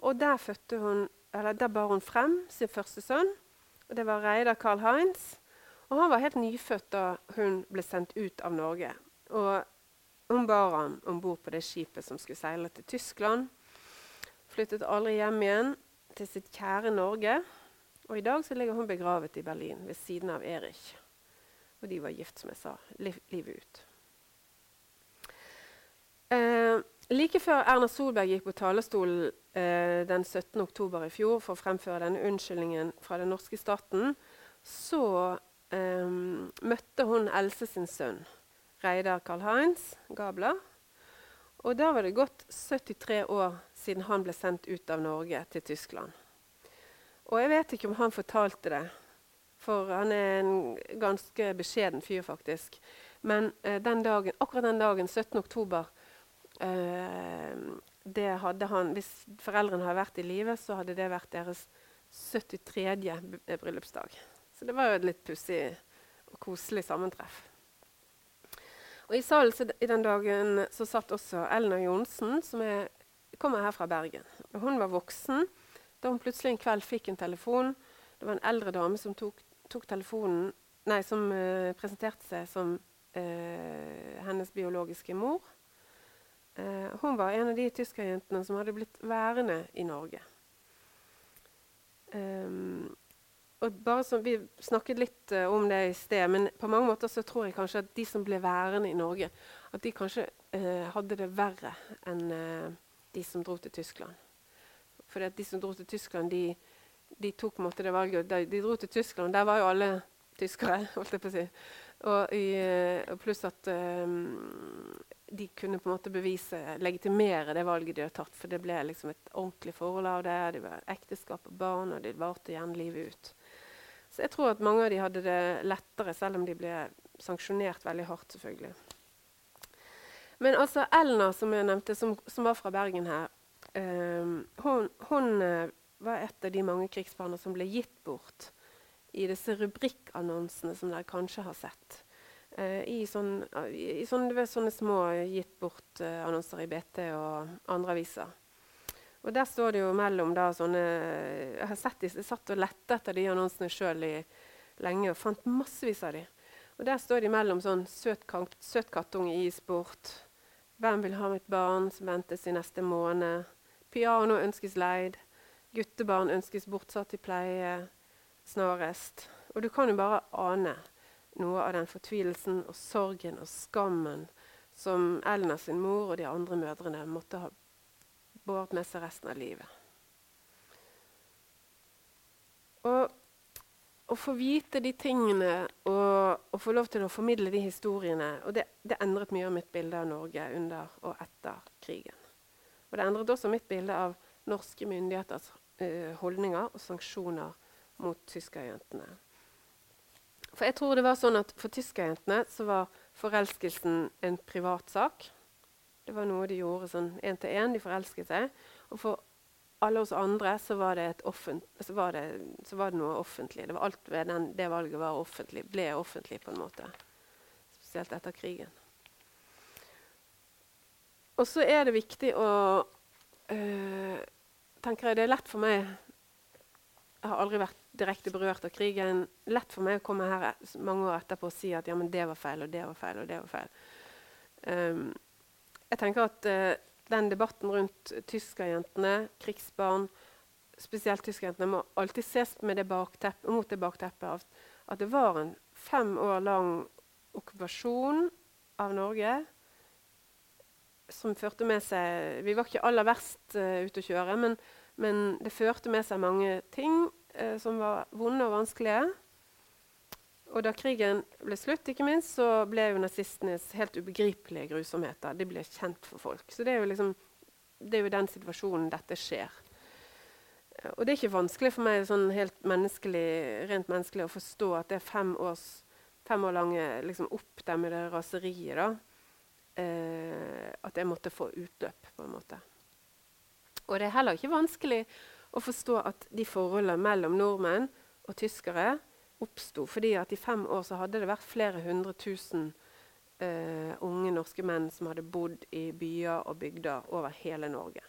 Og 0.00 0.16
der, 0.20 0.40
hun, 0.80 1.06
der 1.32 1.68
bar 1.68 1.92
hun 1.92 2.00
frem 2.00 2.40
sin 2.50 2.68
første 2.68 3.04
sønn. 3.04 3.30
Det 3.94 4.04
var 4.04 4.20
Reidar 4.20 4.54
Carl 4.54 4.80
Heinz. 4.82 5.36
Og 5.88 6.00
han 6.00 6.10
var 6.10 6.22
helt 6.24 6.36
nyfødt 6.40 6.88
da 6.90 7.04
hun 7.36 7.60
ble 7.70 7.82
sendt 7.84 8.16
ut 8.16 8.40
av 8.42 8.54
Norge. 8.56 8.90
Og 9.30 10.32
hun 10.32 10.46
bar 10.48 10.74
han 10.74 10.96
om 11.06 11.20
bord 11.22 11.42
på 11.44 11.52
det 11.54 11.62
skipet 11.62 12.02
som 12.06 12.18
skulle 12.18 12.40
seile 12.40 12.72
til 12.74 12.86
Tyskland. 12.96 13.46
Flyttet 14.50 14.86
aldri 14.86 15.18
hjem 15.20 15.42
igjen 15.44 15.74
til 16.18 16.30
sitt 16.30 16.50
kjære 16.54 16.90
Norge. 16.94 17.38
Og 18.08 18.18
i 18.18 18.24
dag 18.24 18.42
ligger 18.50 18.74
hun 18.74 18.90
begravet 18.90 19.36
i 19.36 19.46
Berlin 19.46 19.86
ved 19.86 19.94
siden 19.94 20.32
av 20.34 20.42
Erich. 20.42 20.96
Og 21.82 21.88
de 21.88 22.00
var 22.02 22.16
gift, 22.16 22.40
som 22.40 22.50
jeg 22.50 22.58
sa, 22.58 22.74
liv, 22.98 23.16
livet 23.30 23.60
ut. 23.60 23.84
Eh, 26.32 26.63
like 27.14 27.40
før 27.42 27.62
Erna 27.68 27.88
Solberg 27.90 28.30
gikk 28.32 28.46
på 28.48 28.54
talerstolen 28.58 29.28
eh, 29.56 30.02
den 30.08 30.24
17. 30.24 30.60
oktober 30.62 31.06
i 31.06 31.12
fjor 31.12 31.40
for 31.44 31.54
å 31.54 31.60
fremføre 31.60 32.02
denne 32.02 32.22
unnskyldningen 32.26 32.92
fra 33.04 33.18
den 33.20 33.30
norske 33.32 33.58
staten, 33.60 34.14
så 34.64 35.04
eh, 35.74 36.08
møtte 36.64 37.06
hun 37.08 37.28
Else 37.28 37.68
sin 37.70 37.88
sønn, 37.90 38.22
Reidar 38.84 39.22
Karl-Heinz 39.26 39.92
Gabler. 40.16 40.58
Og 41.64 41.78
da 41.78 41.92
var 41.96 42.04
det 42.04 42.16
gått 42.16 42.44
73 42.52 43.22
år 43.32 43.56
siden 43.78 44.04
han 44.08 44.24
ble 44.24 44.34
sendt 44.36 44.68
ut 44.68 44.90
av 44.92 45.00
Norge 45.00 45.40
til 45.54 45.64
Tyskland. 45.64 46.12
Og 47.32 47.40
jeg 47.40 47.52
vet 47.54 47.72
ikke 47.72 47.88
om 47.88 47.98
han 48.00 48.12
fortalte 48.12 48.72
det, 48.72 48.84
for 49.64 49.88
han 49.88 50.12
er 50.12 50.42
en 50.42 50.74
ganske 51.00 51.52
beskjeden 51.56 52.04
fyr, 52.04 52.20
faktisk. 52.26 52.76
Men 53.24 53.52
eh, 53.62 53.80
den 53.80 54.02
dagen, 54.04 54.36
akkurat 54.44 54.66
den 54.66 54.82
dagen, 54.82 55.08
17. 55.08 55.38
oktober, 55.40 55.88
han 58.70 58.92
Hvis 58.94 59.08
foreldrene 59.42 59.84
hadde 59.84 59.98
vært 59.98 60.20
i 60.20 60.26
live, 60.26 60.56
så 60.60 60.78
hadde 60.78 60.94
det 60.94 61.08
vært 61.10 61.32
deres 61.32 61.66
73. 62.14 63.58
bryllupsdag. 63.58 64.14
Så 64.54 64.64
det 64.68 64.74
var 64.76 64.92
jo 64.92 65.00
et 65.00 65.08
litt 65.08 65.24
pussig 65.26 65.64
og 66.30 66.38
koselig 66.42 66.84
sammentreff. 66.86 67.42
Og 69.08 69.16
I 69.18 69.22
salen 69.24 69.72
i 69.82 69.88
den 69.90 70.04
dagen 70.04 70.62
så 70.72 70.86
satt 70.88 71.12
også 71.12 71.44
Elna 71.52 71.80
Johnsen, 71.82 72.40
som 72.42 72.62
er, 72.64 72.88
kommer 73.38 73.64
her 73.64 73.74
fra 73.76 73.88
Bergen. 73.90 74.24
Og 74.54 74.62
hun 74.62 74.78
var 74.80 74.92
voksen 74.92 75.44
da 76.00 76.12
hun 76.12 76.20
plutselig 76.20 76.54
en 76.54 76.60
kveld 76.60 76.84
fikk 76.84 77.10
en 77.10 77.20
telefon. 77.20 77.74
Det 78.18 78.28
var 78.28 78.36
en 78.36 78.48
eldre 78.48 78.72
dame 78.76 79.00
som 79.00 79.16
tok, 79.16 79.40
tok 79.72 79.86
nei, 79.88 81.00
som 81.02 81.30
uh, 81.32 81.72
presenterte 81.80 82.26
seg 82.28 82.48
som 82.48 82.74
uh, 82.76 84.16
hennes 84.26 84.52
biologiske 84.52 85.16
mor. 85.16 85.40
Uh, 86.58 86.92
hun 87.02 87.16
var 87.18 87.34
en 87.34 87.50
av 87.50 87.56
de 87.58 87.66
tyskerjentene 87.74 88.44
som 88.46 88.60
hadde 88.60 88.76
blitt 88.76 89.00
værende 89.02 89.64
i 89.74 89.86
Norge. 89.86 90.20
Um, 92.14 92.94
og 93.64 93.72
bare 93.84 94.04
som 94.04 94.22
Vi 94.24 94.36
snakket 94.60 95.00
litt 95.00 95.32
uh, 95.32 95.48
om 95.50 95.68
det 95.68 95.80
i 95.88 95.96
sted, 95.96 96.28
men 96.30 96.48
på 96.60 96.68
mange 96.68 96.86
måter 96.86 97.08
så 97.08 97.24
tror 97.26 97.48
jeg 97.48 97.56
kanskje 97.56 97.82
at 97.82 97.94
de 97.96 98.04
som 98.06 98.24
ble 98.24 98.38
værende 98.42 98.90
i 98.90 98.98
Norge, 98.98 99.30
at 99.72 99.82
de 99.82 99.92
kanskje 99.92 100.26
uh, 100.54 100.84
hadde 100.94 101.18
det 101.18 101.30
verre 101.36 101.74
enn 102.10 102.22
uh, 102.30 102.68
de 103.14 103.24
som 103.24 103.42
dro 103.44 103.56
til 103.56 103.72
Tyskland. 103.72 104.14
For 105.08 105.22
de 105.24 105.46
som 105.46 105.60
dro 105.62 105.72
til 105.74 105.86
Tyskland, 105.86 106.30
de, 106.30 106.54
de, 107.18 107.30
tok 107.32 107.56
på 107.56 107.62
en 107.62 107.68
måte 107.68 107.82
det 107.86 107.92
valget. 107.94 108.30
De, 108.30 108.44
de, 108.46 108.62
dro 108.62 108.76
til 108.76 108.88
Tyskland, 108.88 109.32
der 109.32 109.46
var 109.46 109.58
jo 109.58 109.68
alle 109.72 109.90
tyskere, 110.38 110.84
holdt 110.94 111.14
jeg 111.14 111.22
på 111.22 111.30
å 111.30 111.34
si. 111.34 111.44
Og, 112.04 112.34
i, 112.34 112.46
pluss 113.22 113.44
at 113.46 113.70
de 115.26 115.46
kunne 115.48 115.78
på 115.78 115.88
en 115.88 115.94
måte 115.94 116.12
bevise, 116.12 116.58
legitimere 116.78 117.54
det 117.56 117.64
valget 117.64 117.96
de 117.96 118.04
hadde 118.04 118.16
tatt. 118.18 118.34
For 118.36 118.50
det 118.50 118.60
ble 118.64 118.80
liksom 118.90 119.12
et 119.12 119.30
ordentlig 119.32 119.74
forhold 119.76 120.08
av 120.10 120.24
det. 120.26 120.40
Det 120.56 120.64
var 120.64 120.88
ekteskap 120.94 121.48
og 121.50 121.60
barn, 121.60 121.94
og 121.96 122.02
det 122.04 122.16
varte 122.20 122.54
igjen 122.54 122.74
livet 122.78 123.14
ut. 123.14 123.32
Så 124.14 124.22
jeg 124.22 124.34
tror 124.34 124.52
at 124.52 124.62
mange 124.62 124.84
av 124.84 124.92
de 124.92 125.00
hadde 125.02 125.24
det 125.24 125.40
lettere, 125.66 126.14
selv 126.14 126.38
om 126.38 126.44
de 126.46 126.54
ble 126.58 126.74
sanksjonert 127.22 127.86
veldig 127.86 128.08
hardt. 128.10 128.36
selvfølgelig. 128.36 128.74
Men 130.38 130.58
altså 130.58 130.84
Elna, 130.92 131.32
som 131.32 131.52
jeg 131.54 131.66
nevnte, 131.66 131.94
som, 131.98 132.14
som 132.26 132.46
var 132.46 132.58
fra 132.58 132.70
Bergen 132.74 133.06
her, 133.06 133.30
eh, 133.72 134.34
hun, 134.62 134.88
hun 135.08 135.42
uh, 135.42 135.72
var 136.04 136.26
et 136.26 136.46
av 136.46 136.52
de 136.52 136.62
mange 136.62 136.88
krigsbarna 136.92 137.38
som 137.40 137.54
ble 137.56 137.66
gitt 137.70 137.94
bort 138.04 138.50
i 139.14 139.28
disse 139.30 139.54
rubrikkannonsene 139.56 140.74
som 140.76 140.90
dere 140.90 141.06
kanskje 141.06 141.46
har 141.46 141.56
sett. 141.56 142.03
Uh, 142.54 142.82
I, 142.86 143.00
sånn, 143.10 143.40
uh, 143.56 143.66
i 143.66 144.04
sånne, 144.06 144.46
sånne, 144.46 144.70
små 144.70 144.98
gitt 145.26 145.56
bort-annonser 145.58 146.62
i 146.62 146.68
BT 146.70 147.00
og 147.16 147.48
andre 147.74 147.96
aviser. 147.96 148.30
Og 149.24 149.32
der 149.34 149.48
står 149.48 149.74
det 149.74 149.80
jo 149.80 149.94
mellom 149.96 150.34
da 150.36 150.50
sånne 150.52 150.82
Jeg 151.56 151.68
har 151.70 151.78
sett 151.80 151.96
de, 152.02 152.10
jeg 152.12 152.26
satt 152.28 152.52
og 152.52 152.60
lette 152.60 152.98
etter 152.98 153.16
de 153.16 153.24
annonsene 153.32 153.70
sjøl 153.72 154.04
lenge 154.84 155.10
og 155.10 155.18
fant 155.18 155.46
massevis 155.48 156.02
av 156.04 156.14
de. 156.14 156.22
Og 156.78 156.86
der 156.86 156.98
står 156.98 157.24
de 157.24 157.32
mellom 157.32 157.60
sånn 157.62 157.84
søt, 157.90 158.26
søt 158.60 158.90
kattunge 158.92 159.34
i 159.38 159.50
sport. 159.54 160.12
Hvem 160.82 161.04
vil 161.04 161.18
ha 161.18 161.30
mitt 161.30 161.46
barn 161.50 161.90
som 161.94 162.10
ventes 162.10 162.46
i 162.46 162.54
neste 162.54 162.82
måned? 162.82 163.46
Piano 163.94 164.38
ønskes 164.42 164.74
leid. 164.76 165.18
Guttebarn 165.74 166.32
ønskes 166.34 166.66
bortsatt 166.70 167.14
i 167.14 167.22
pleie 167.22 167.76
snarest. 168.46 169.28
Og 169.54 169.62
du 169.62 169.70
kan 169.70 169.90
jo 169.90 169.98
bare 169.98 170.24
ane 170.34 170.74
noe 171.40 171.62
av 171.62 171.72
den 171.76 171.88
fortvilelsen 171.90 172.62
og 172.68 172.76
sorgen 172.78 173.40
og 173.42 173.48
skammen 173.50 174.26
som 174.74 175.20
Elna 175.26 175.58
sin 175.58 175.80
mor 175.80 176.12
og 176.12 176.18
de 176.18 176.26
andre 176.28 176.58
mødrene 176.58 177.04
måtte 177.06 177.42
ha 177.44 177.50
båret 178.44 178.74
med 178.76 178.86
seg 178.86 179.04
resten 179.04 179.30
av 179.32 179.38
livet. 179.38 179.80
Og 182.84 183.12
å 184.06 184.16
få 184.20 184.34
vite 184.36 184.82
de 184.84 184.92
tingene 185.00 185.64
og, 185.88 186.50
og, 186.52 186.58
få 186.60 186.74
lov 186.76 186.90
til 186.92 187.06
å 187.06 187.12
formidle 187.12 187.52
de 187.52 187.62
historiene 187.64 188.34
og 188.44 188.52
det, 188.56 188.66
det, 188.84 188.98
endret 189.00 189.32
mye 189.32 189.48
av 189.48 189.54
mitt 189.54 189.70
bilde 189.72 190.02
av 190.02 190.10
Norge 190.10 190.44
under 190.58 190.92
og 191.02 191.16
etter 191.24 191.62
krigen. 191.80 192.18
Og 192.90 192.98
det 192.98 193.06
endret 193.06 193.32
også 193.32 193.50
mitt 193.52 193.66
bilde 193.68 193.96
av 193.96 194.16
norske 194.50 194.86
myndigheters 194.86 195.48
uh, 195.80 196.12
holdninger 196.20 196.68
og 196.68 196.82
sanksjoner 196.82 197.56
mot 198.04 198.20
tyskerjentene. 198.28 199.08
For 200.54 200.68
jeg 200.68 200.76
tror 200.78 200.94
det 200.96 201.04
var 201.06 201.18
sånn 201.18 201.38
at 201.40 201.52
For 201.58 201.72
tyskerjentene 201.72 202.44
så 202.50 202.66
var 202.68 202.90
forelskelsen 203.18 204.08
en 204.26 204.38
privatsak. 204.46 205.28
Det 206.04 206.14
var 206.14 206.28
noe 206.28 206.48
de 206.50 206.60
gjorde 206.60 206.90
sånn 206.92 207.14
én 207.24 207.38
til 207.40 207.54
én. 207.54 207.74
De 207.74 207.82
forelsket 207.82 208.28
seg. 208.30 208.50
Og 208.92 209.00
for 209.02 209.22
alle 209.84 210.00
oss 210.00 210.12
andre 210.16 210.54
så 210.62 210.76
var 210.80 211.00
så 211.80 211.96
var 211.96 212.12
det, 212.16 212.24
så 212.64 212.76
var 212.76 212.92
det 212.92 213.00
noe 213.00 213.18
offentlig. 213.20 213.66
Det 213.68 213.76
var 213.76 213.88
alt 213.88 214.08
ved 214.08 214.30
den, 214.30 214.52
det 214.56 214.70
valget 214.70 215.00
var 215.00 215.18
offentlig, 215.20 215.64
ble 215.68 215.90
offentlig 215.94 216.40
på 216.40 216.54
en 216.54 216.62
måte. 216.62 216.88
Spesielt 217.76 218.12
etter 218.16 218.32
krigen. 218.32 218.72
Og 221.36 221.46
så 221.50 221.64
er 221.66 221.84
det 221.84 221.96
viktig 221.96 222.30
å 222.38 222.48
øh, 223.50 224.18
tenker 224.84 225.10
jeg, 225.10 225.16
Det 225.16 225.24
er 225.24 225.32
lett 225.32 225.48
for 225.50 225.64
meg 225.64 225.80
Jeg 225.80 227.26
har 227.26 227.40
aldri 227.42 227.58
vært 227.58 227.80
direkte 227.94 228.32
berørt 228.34 228.64
av 228.66 228.72
krigen. 228.74 229.24
Lett 229.50 229.72
for 229.74 229.86
meg 229.86 230.00
å 230.00 230.04
komme 230.04 230.28
her 230.28 230.48
mange 230.82 231.08
år 231.08 231.20
etterpå 231.20 231.48
og 231.50 231.54
si 231.54 231.72
at 231.76 231.88
ja, 231.88 231.96
men 231.98 232.10
det 232.12 232.26
var 232.30 232.38
feil, 232.38 232.66
og 232.66 232.72
det 232.72 232.82
var 232.86 232.98
feil, 232.98 233.22
og 233.22 233.30
det 233.30 233.40
var 233.44 233.52
feil. 233.52 233.72
Um, 234.64 235.08
jeg 235.92 236.00
tenker 236.00 236.26
at 236.26 236.48
uh, 236.50 236.74
den 237.12 237.30
debatten 237.30 237.70
rundt 237.70 238.14
tyskerjentene, 238.30 239.28
krigsbarn, 239.42 240.08
spesielt 240.80 241.22
tyskerjentene, 241.22 241.70
må 241.70 241.82
alltid 242.00 242.26
ses 242.26 242.56
det 242.58 242.86
baktepp, 242.88 243.44
mot 243.46 243.68
det 243.68 243.78
bakteppet 243.78 244.30
av 244.32 244.46
at 244.90 245.00
det 245.00 245.08
var 245.12 245.38
en 245.40 245.52
fem 245.72 246.16
år 246.20 246.42
lang 246.44 246.70
okkupasjon 247.34 248.26
av 248.82 248.94
Norge 248.94 249.34
som 251.12 251.36
førte 251.36 251.66
med 251.68 251.82
seg 251.84 252.42
Vi 252.46 252.54
var 252.56 252.68
ikke 252.68 252.82
aller 252.84 253.06
verst 253.06 253.56
uh, 253.56 253.84
ute 253.84 254.00
å 254.00 254.06
kjøre, 254.06 254.36
men, 254.40 254.56
men, 255.00 255.22
det 255.44 255.52
førte 255.54 255.92
med 255.92 256.06
seg 256.06 256.22
mange 256.22 256.58
ting 256.74 257.06
uh, 257.40 257.56
som 257.62 257.78
var 257.82 258.08
vonde 258.16 258.46
og 258.46 258.54
vanskelige. 258.58 259.04
Og 260.54 260.62
da 260.62 260.70
krigen 260.76 261.24
ble 261.42 261.56
slutt, 261.58 261.88
ikke 261.90 262.06
minst, 262.06 262.36
så 262.36 262.64
ble 262.70 262.90
jo 262.92 263.02
nazistenes 263.02 263.66
helt 263.74 263.96
ubegripelige 263.98 264.70
grusomheter 264.70 265.34
de 265.34 265.46
ble 265.50 265.64
kjent 265.66 266.06
for 266.06 266.22
folk. 266.22 266.44
Så 266.52 266.66
det 266.66 266.74
er 266.74 266.82
jo 266.82 266.90
liksom, 266.90 267.14
det 267.82 267.98
er 267.98 268.06
jo 268.06 268.12
den 268.14 268.30
situasjonen 268.30 268.90
dette 268.92 269.18
skjer. 269.18 269.62
Og 270.94 271.00
det 271.02 271.14
er 271.14 271.18
ikke 271.18 271.34
vanskelig 271.34 271.72
for 271.74 271.86
meg 271.86 272.04
sånn 272.06 272.28
helt 272.34 272.54
menneskelig, 272.66 273.26
rent 273.70 273.90
menneskelig 273.90 274.26
å 274.26 274.30
forstå 274.30 274.70
at 274.78 274.92
det 274.92 275.00
er 275.00 275.06
fem 275.06 275.32
års 275.42 275.84
fem 276.24 276.44
år 276.44 276.52
lange 276.52 276.84
liksom, 277.02 277.28
oppdemmede 277.30 278.08
raseriet, 278.12 278.76
da, 278.78 278.88
eh, 279.82 280.70
at 280.80 280.96
jeg 280.96 281.08
måtte 281.08 281.32
få 281.32 281.50
utløp, 281.52 282.08
på 282.16 282.24
en 282.24 282.32
måte. 282.32 282.60
Og 283.84 283.98
det 284.00 284.08
er 284.08 284.16
heller 284.16 284.38
ikke 284.38 284.52
vanskelig 284.52 285.02
å 285.54 285.62
forstå 285.62 285.98
at 286.02 286.26
de 286.34 286.46
forholdene 286.48 286.98
mellom 287.00 287.36
nordmenn 287.38 287.88
og 288.24 288.36
tyskere 288.38 288.96
oppsto 289.44 289.84
fordi 289.90 290.14
at 290.18 290.32
i 290.32 290.40
fem 290.40 290.64
år 290.66 290.82
så 290.86 290.98
hadde 291.00 291.20
det 291.22 291.28
vært 291.30 291.46
flere 291.46 291.82
hundre 291.84 292.14
tusen 292.18 292.70
uh, 293.42 293.92
unge 294.04 294.32
norske 294.34 294.64
menn 294.66 294.90
som 294.94 295.10
hadde 295.10 295.26
bodd 295.26 295.66
i 295.74 295.88
byer 295.96 296.46
og 296.48 296.58
bygder 296.62 297.10
over 297.14 297.34
hele 297.42 297.70
Norge. 297.72 298.02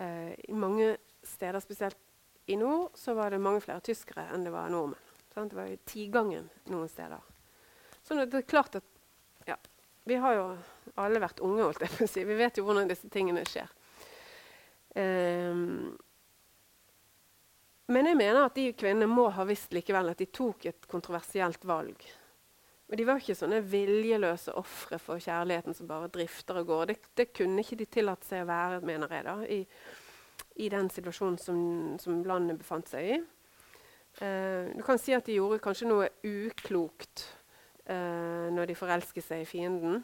Uh, 0.00 0.32
I 0.48 0.56
mange 0.56 0.94
steder, 1.26 1.60
spesielt 1.60 1.98
i 2.50 2.56
nord, 2.56 2.96
så 2.96 3.14
var 3.14 3.30
det 3.30 3.42
mange 3.42 3.60
flere 3.64 3.84
tyskere 3.84 4.28
enn 4.32 4.46
det 4.46 4.54
var 4.54 4.70
nordmenn. 4.72 5.08
Sant? 5.34 5.52
Det 5.52 5.58
var 5.58 5.68
jo 5.70 5.82
tigangen 5.86 6.48
noen 6.72 6.88
steder. 6.90 7.20
Så 8.02 8.16
det 8.16 8.40
er 8.40 8.48
klart 8.48 8.80
at 8.80 8.86
ja, 9.46 9.56
Vi 10.08 10.16
har 10.16 10.34
jo 10.34 10.46
alle 10.98 11.20
vært 11.22 11.42
unge, 11.44 11.62
holdt 11.62 11.84
jeg 11.84 11.92
på 11.92 12.06
å 12.06 12.10
si. 12.10 12.24
Vi 12.26 12.36
vet 12.38 12.56
jo 12.58 12.64
hvordan 12.66 12.88
disse 12.90 13.08
tingene 13.12 13.44
skjer. 13.46 13.68
Um, 14.98 15.92
men 17.90 18.06
jeg 18.06 18.18
mener 18.18 18.44
at 18.44 18.54
de 18.54 18.70
kvinnene 18.78 19.10
må 19.10 19.26
ha 19.34 19.44
visst 19.48 19.72
likevel 19.74 20.12
at 20.12 20.20
de 20.22 20.28
tok 20.30 20.68
et 20.70 20.86
kontroversielt 20.90 21.64
valg. 21.66 22.04
Og 22.90 22.96
De 22.98 23.06
var 23.06 23.20
ikke 23.22 23.38
sånne 23.38 23.60
viljeløse 23.70 24.54
ofre 24.58 24.98
for 24.98 25.22
kjærligheten 25.22 25.76
som 25.78 25.86
bare 25.90 26.10
drifter 26.10 26.58
og 26.62 26.70
går. 26.70 26.84
Det, 26.90 26.96
det 27.18 27.26
kunne 27.34 27.62
ikke 27.62 27.78
de 27.78 27.86
tillatt 27.86 28.26
seg 28.26 28.42
å 28.42 28.48
være, 28.50 28.80
mener 28.86 29.14
jeg, 29.14 29.26
da, 29.26 29.36
i, 29.46 29.60
i 30.66 30.70
den 30.72 30.90
situasjonen 30.90 31.38
som, 31.38 31.60
som, 32.02 32.22
landet 32.26 32.58
befant 32.58 32.90
seg 32.90 33.12
i. 33.14 33.18
Eh, 34.26 34.72
du 34.74 34.82
kan 34.86 34.98
si 34.98 35.14
at 35.14 35.26
de 35.26 35.38
gjorde 35.38 35.62
kanskje 35.62 35.90
noe 35.90 36.08
uklokt 36.26 37.28
eh, 37.86 38.50
når 38.50 38.72
de 38.72 38.78
forelsket 38.78 39.26
seg 39.26 39.44
i 39.44 39.50
fienden. 39.50 40.02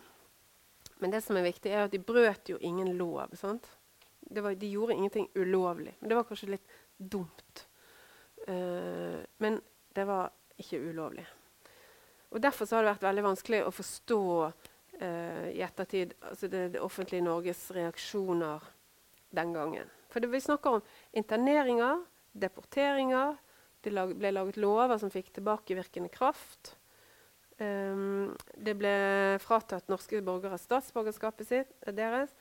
Men 1.02 1.12
det 1.12 1.24
som 1.26 1.38
er 1.38 1.46
viktig, 1.46 1.74
er 1.74 1.88
at 1.88 1.94
de 1.94 2.02
brøt 2.02 2.54
jo 2.54 2.58
ingen 2.62 2.94
lov. 2.98 3.34
sant? 3.38 3.66
Var, 4.30 4.54
de 4.54 4.70
gjorde 4.70 4.94
ingenting 4.94 5.28
ulovlig. 5.34 5.94
Men 6.00 6.08
det 6.08 6.18
var 6.18 6.26
kanskje 6.28 6.52
litt 6.54 6.76
dumt. 6.96 7.66
Uh, 8.48 9.22
men 9.42 9.60
det 9.94 10.04
var 10.08 10.30
ikke 10.60 10.80
ulovlig. 10.80 11.26
Og 12.34 12.42
Derfor 12.42 12.68
har 12.74 12.84
det 12.84 12.94
vært 12.94 13.06
veldig 13.06 13.26
vanskelig 13.26 13.62
å 13.64 13.74
forstå 13.74 14.22
uh, 14.44 15.46
i 15.52 15.62
ettertid 15.64 16.16
altså 16.20 16.50
det, 16.52 16.62
det, 16.74 16.82
offentlige 16.82 17.24
Norges 17.24 17.62
reaksjoner 17.74 18.64
den 19.36 19.54
gangen. 19.56 19.92
For 20.12 20.22
det, 20.22 20.30
vi 20.32 20.42
snakker 20.42 20.78
om 20.78 20.84
interneringer, 21.16 22.02
deporteringer. 22.32 23.36
Det 23.84 23.92
lag, 23.94 24.12
ble 24.18 24.32
laget 24.34 24.58
lover 24.58 24.98
som 24.98 25.12
fikk 25.12 25.30
tilbakevirkende 25.36 26.10
kraft. 26.12 26.74
Um, 27.56 28.34
det 28.52 28.74
ble 28.76 28.92
fratatt 29.40 29.88
norske 29.88 30.20
borgere 30.24 30.58
statsborgerskapet 30.60 31.48
sitt, 31.48 31.70
deres. 31.96 32.34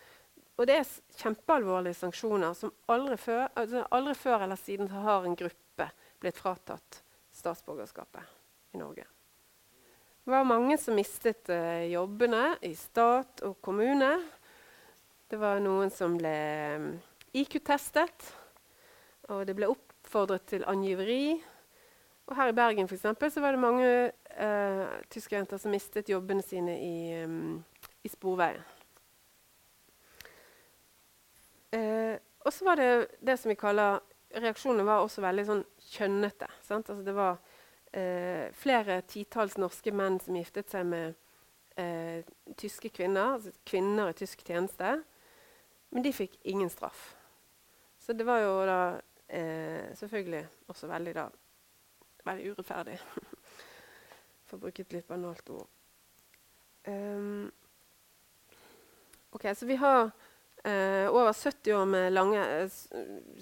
Og 0.55 0.67
det 0.69 0.77
er 0.79 0.93
kjempealvorlige 1.19 1.97
sanksjoner 1.99 2.53
som 2.55 2.71
aldri 2.91 3.17
før, 3.19 3.49
altså 3.59 3.83
aldri 3.95 4.13
før 4.15 4.45
eller 4.45 4.59
siden 4.59 4.91
har 4.93 5.25
en 5.27 5.35
gruppe 5.35 5.89
blitt 6.23 6.39
fratatt 6.39 7.01
statsborgerskapet 7.35 8.75
i 8.75 8.79
Norge. 8.79 9.03
Det 10.25 10.31
var 10.31 10.47
mange 10.47 10.77
som 10.81 10.95
mistet 10.97 11.51
uh, 11.51 11.83
jobbene 11.85 12.55
i 12.65 12.71
stat 12.77 13.43
og 13.45 13.59
kommune. 13.61 14.13
Det 15.29 15.37
var 15.41 15.59
noen 15.61 15.91
som 15.93 16.15
ble 16.17 16.37
um, 16.79 16.87
IQ-testet, 17.35 18.31
og 19.29 19.43
det 19.45 19.53
ble 19.57 19.69
oppfordret 19.69 20.47
til 20.49 20.65
angiveri. 20.71 21.35
Og 22.25 22.33
her 22.39 22.49
i 22.49 22.57
Bergen 22.57 22.89
for 22.89 22.97
eksempel, 22.97 23.29
så 23.29 23.43
var 23.43 23.53
det 23.53 23.61
mange 23.61 23.91
uh, 24.39 24.97
tyske 25.13 25.35
jenter 25.35 25.61
som 25.61 25.75
mistet 25.75 26.09
jobbene 26.09 26.41
sine 26.45 26.79
i, 26.79 26.95
um, 27.21 27.59
i 28.01 28.09
Sporveien. 28.09 28.63
Eh, 31.75 32.15
og 32.45 32.53
så 32.53 32.65
var 32.67 32.79
det 32.79 32.89
det 33.25 33.38
som 33.39 33.51
vi 33.51 33.59
kaller 33.59 33.99
Reaksjonene 34.35 34.83
var 34.83 34.99
også 35.03 35.21
veldig 35.23 35.43
sånn 35.47 35.61
kjønnete. 35.93 36.47
Altså 36.67 36.97
det 37.05 37.13
var 37.15 37.38
eh, 37.95 38.49
flere 38.57 38.97
titalls 39.07 39.55
norske 39.61 39.93
menn 39.95 40.17
som 40.19 40.35
giftet 40.35 40.73
seg 40.73 40.83
med 40.89 41.13
eh, 41.79 42.25
tyske 42.59 42.91
kvinner, 42.91 43.38
altså 43.38 43.53
kvinner 43.63 44.11
i 44.11 44.17
tysk 44.19 44.43
tjeneste. 44.43 44.97
Men 45.95 46.03
de 46.03 46.11
fikk 46.11 46.35
ingen 46.43 46.67
straff. 46.73 47.13
Så 48.01 48.13
det 48.13 48.27
var 48.27 48.41
jo 48.43 48.57
da 48.67 48.79
eh, 49.27 49.95
selvfølgelig 49.95 50.43
også 50.67 50.91
veldig, 50.91 51.15
da, 51.15 51.29
veldig 52.27 52.51
urettferdig. 52.51 52.99
For 54.49 54.57
å 54.57 54.65
bruke 54.65 54.83
et 54.83 54.97
litt 54.97 55.07
banalt 55.07 55.49
ord. 55.55 55.71
Um, 56.85 57.47
ok, 59.33 59.47
så 59.55 59.65
vi 59.65 59.79
har 59.79 60.11
eh, 60.65 61.08
over 61.10 61.34
70 61.34 61.73
år 61.73 61.86
med, 61.86 62.12
lange, 62.13 62.69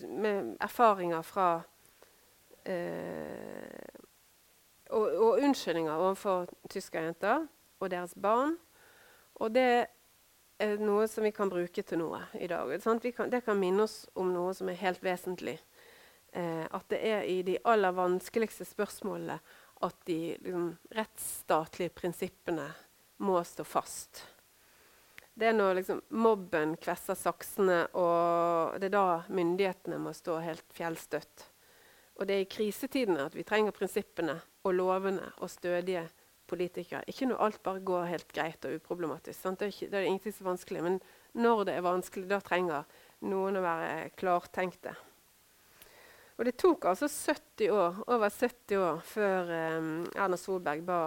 med 0.07 0.53
erfaringer 0.61 1.21
fra 1.25 1.47
eh, 2.65 3.99
og, 4.93 5.07
og, 5.07 5.39
unnskyldninger 5.41 5.93
overfor 5.93 6.47
tyskerjenter 6.69 7.47
og 7.79 7.91
deres 7.91 8.13
barn. 8.21 8.57
Og 9.41 9.53
det 9.55 9.87
er 10.61 10.77
noe 10.83 11.07
som 11.09 11.25
vi 11.25 11.33
kan 11.35 11.51
bruke 11.51 11.81
til 11.81 11.99
noe 12.03 12.21
i 12.37 12.47
dag. 12.47 12.75
Kan, 12.83 13.31
det 13.31 13.43
kan 13.45 13.59
minne 13.59 13.87
oss 13.87 14.03
om 14.15 14.29
noe 14.33 14.53
som 14.55 14.69
er 14.69 14.81
helt 14.83 15.03
vesentlig. 15.03 15.57
Eh, 16.33 16.65
at 16.69 16.87
det 16.89 17.01
er 17.07 17.27
i 17.29 17.41
de 17.45 17.57
aller 17.69 17.95
vanskeligste 17.95 18.67
spørsmålene 18.69 19.39
at 19.83 20.05
de 20.07 20.35
liksom, 20.39 20.69
rettsstatlige 20.95 21.93
prinsippene 21.93 22.69
må 23.23 23.41
stå 23.45 23.65
fast 23.67 24.23
det 25.33 25.49
er 25.49 25.55
når 25.57 25.79
liksom, 25.79 26.01
mobben 26.13 26.75
kvesser 26.81 27.17
saksene, 27.17 27.79
og 27.97 28.75
det 28.81 28.91
er 28.91 28.93
da 28.93 29.05
myndighetene 29.33 29.97
må 30.01 30.13
stå 30.13 30.37
helt 30.45 30.65
fjellstøtt. 30.77 31.47
Og 32.19 32.27
det 32.29 32.35
er 32.35 32.43
i 32.43 32.49
krisetidene 32.49 33.25
at 33.25 33.37
vi 33.37 33.45
trenger 33.47 33.73
prinsippene 33.73 34.35
og 34.63 34.75
lovene 34.77 35.31
og 35.41 35.49
stødige 35.49 36.03
politikere. 36.49 37.01
Ikke 37.09 37.25
når 37.31 37.41
alt 37.41 37.63
bare 37.65 37.81
går 37.81 38.05
helt 38.11 38.29
greit 38.35 38.65
og 38.67 38.77
uproblematisk. 38.77 39.39
Sant? 39.39 39.59
Det 39.59 39.65
er, 39.65 39.73
ikke, 39.73 39.89
det 39.89 39.99
er 39.99 40.11
ingenting 40.11 40.35
så 40.37 40.45
vanskelig. 40.45 40.83
Men 40.85 40.99
når 41.33 41.65
det 41.65 41.77
er 41.79 41.87
vanskelig, 41.87 42.27
da 42.29 42.39
trenger 42.43 42.85
noen 43.25 43.57
å 43.57 43.65
være 43.65 44.13
klartenkte. 44.19 44.93
Og 46.37 46.45
det 46.45 46.55
tok 46.61 46.85
altså 46.89 47.09
70 47.09 47.73
år, 47.73 47.99
over 48.05 48.29
70 48.29 48.79
år 48.81 49.03
før 49.05 49.53
um, 49.79 49.91
Erna 50.13 50.37
Solberg 50.37 50.81
ba 50.85 51.03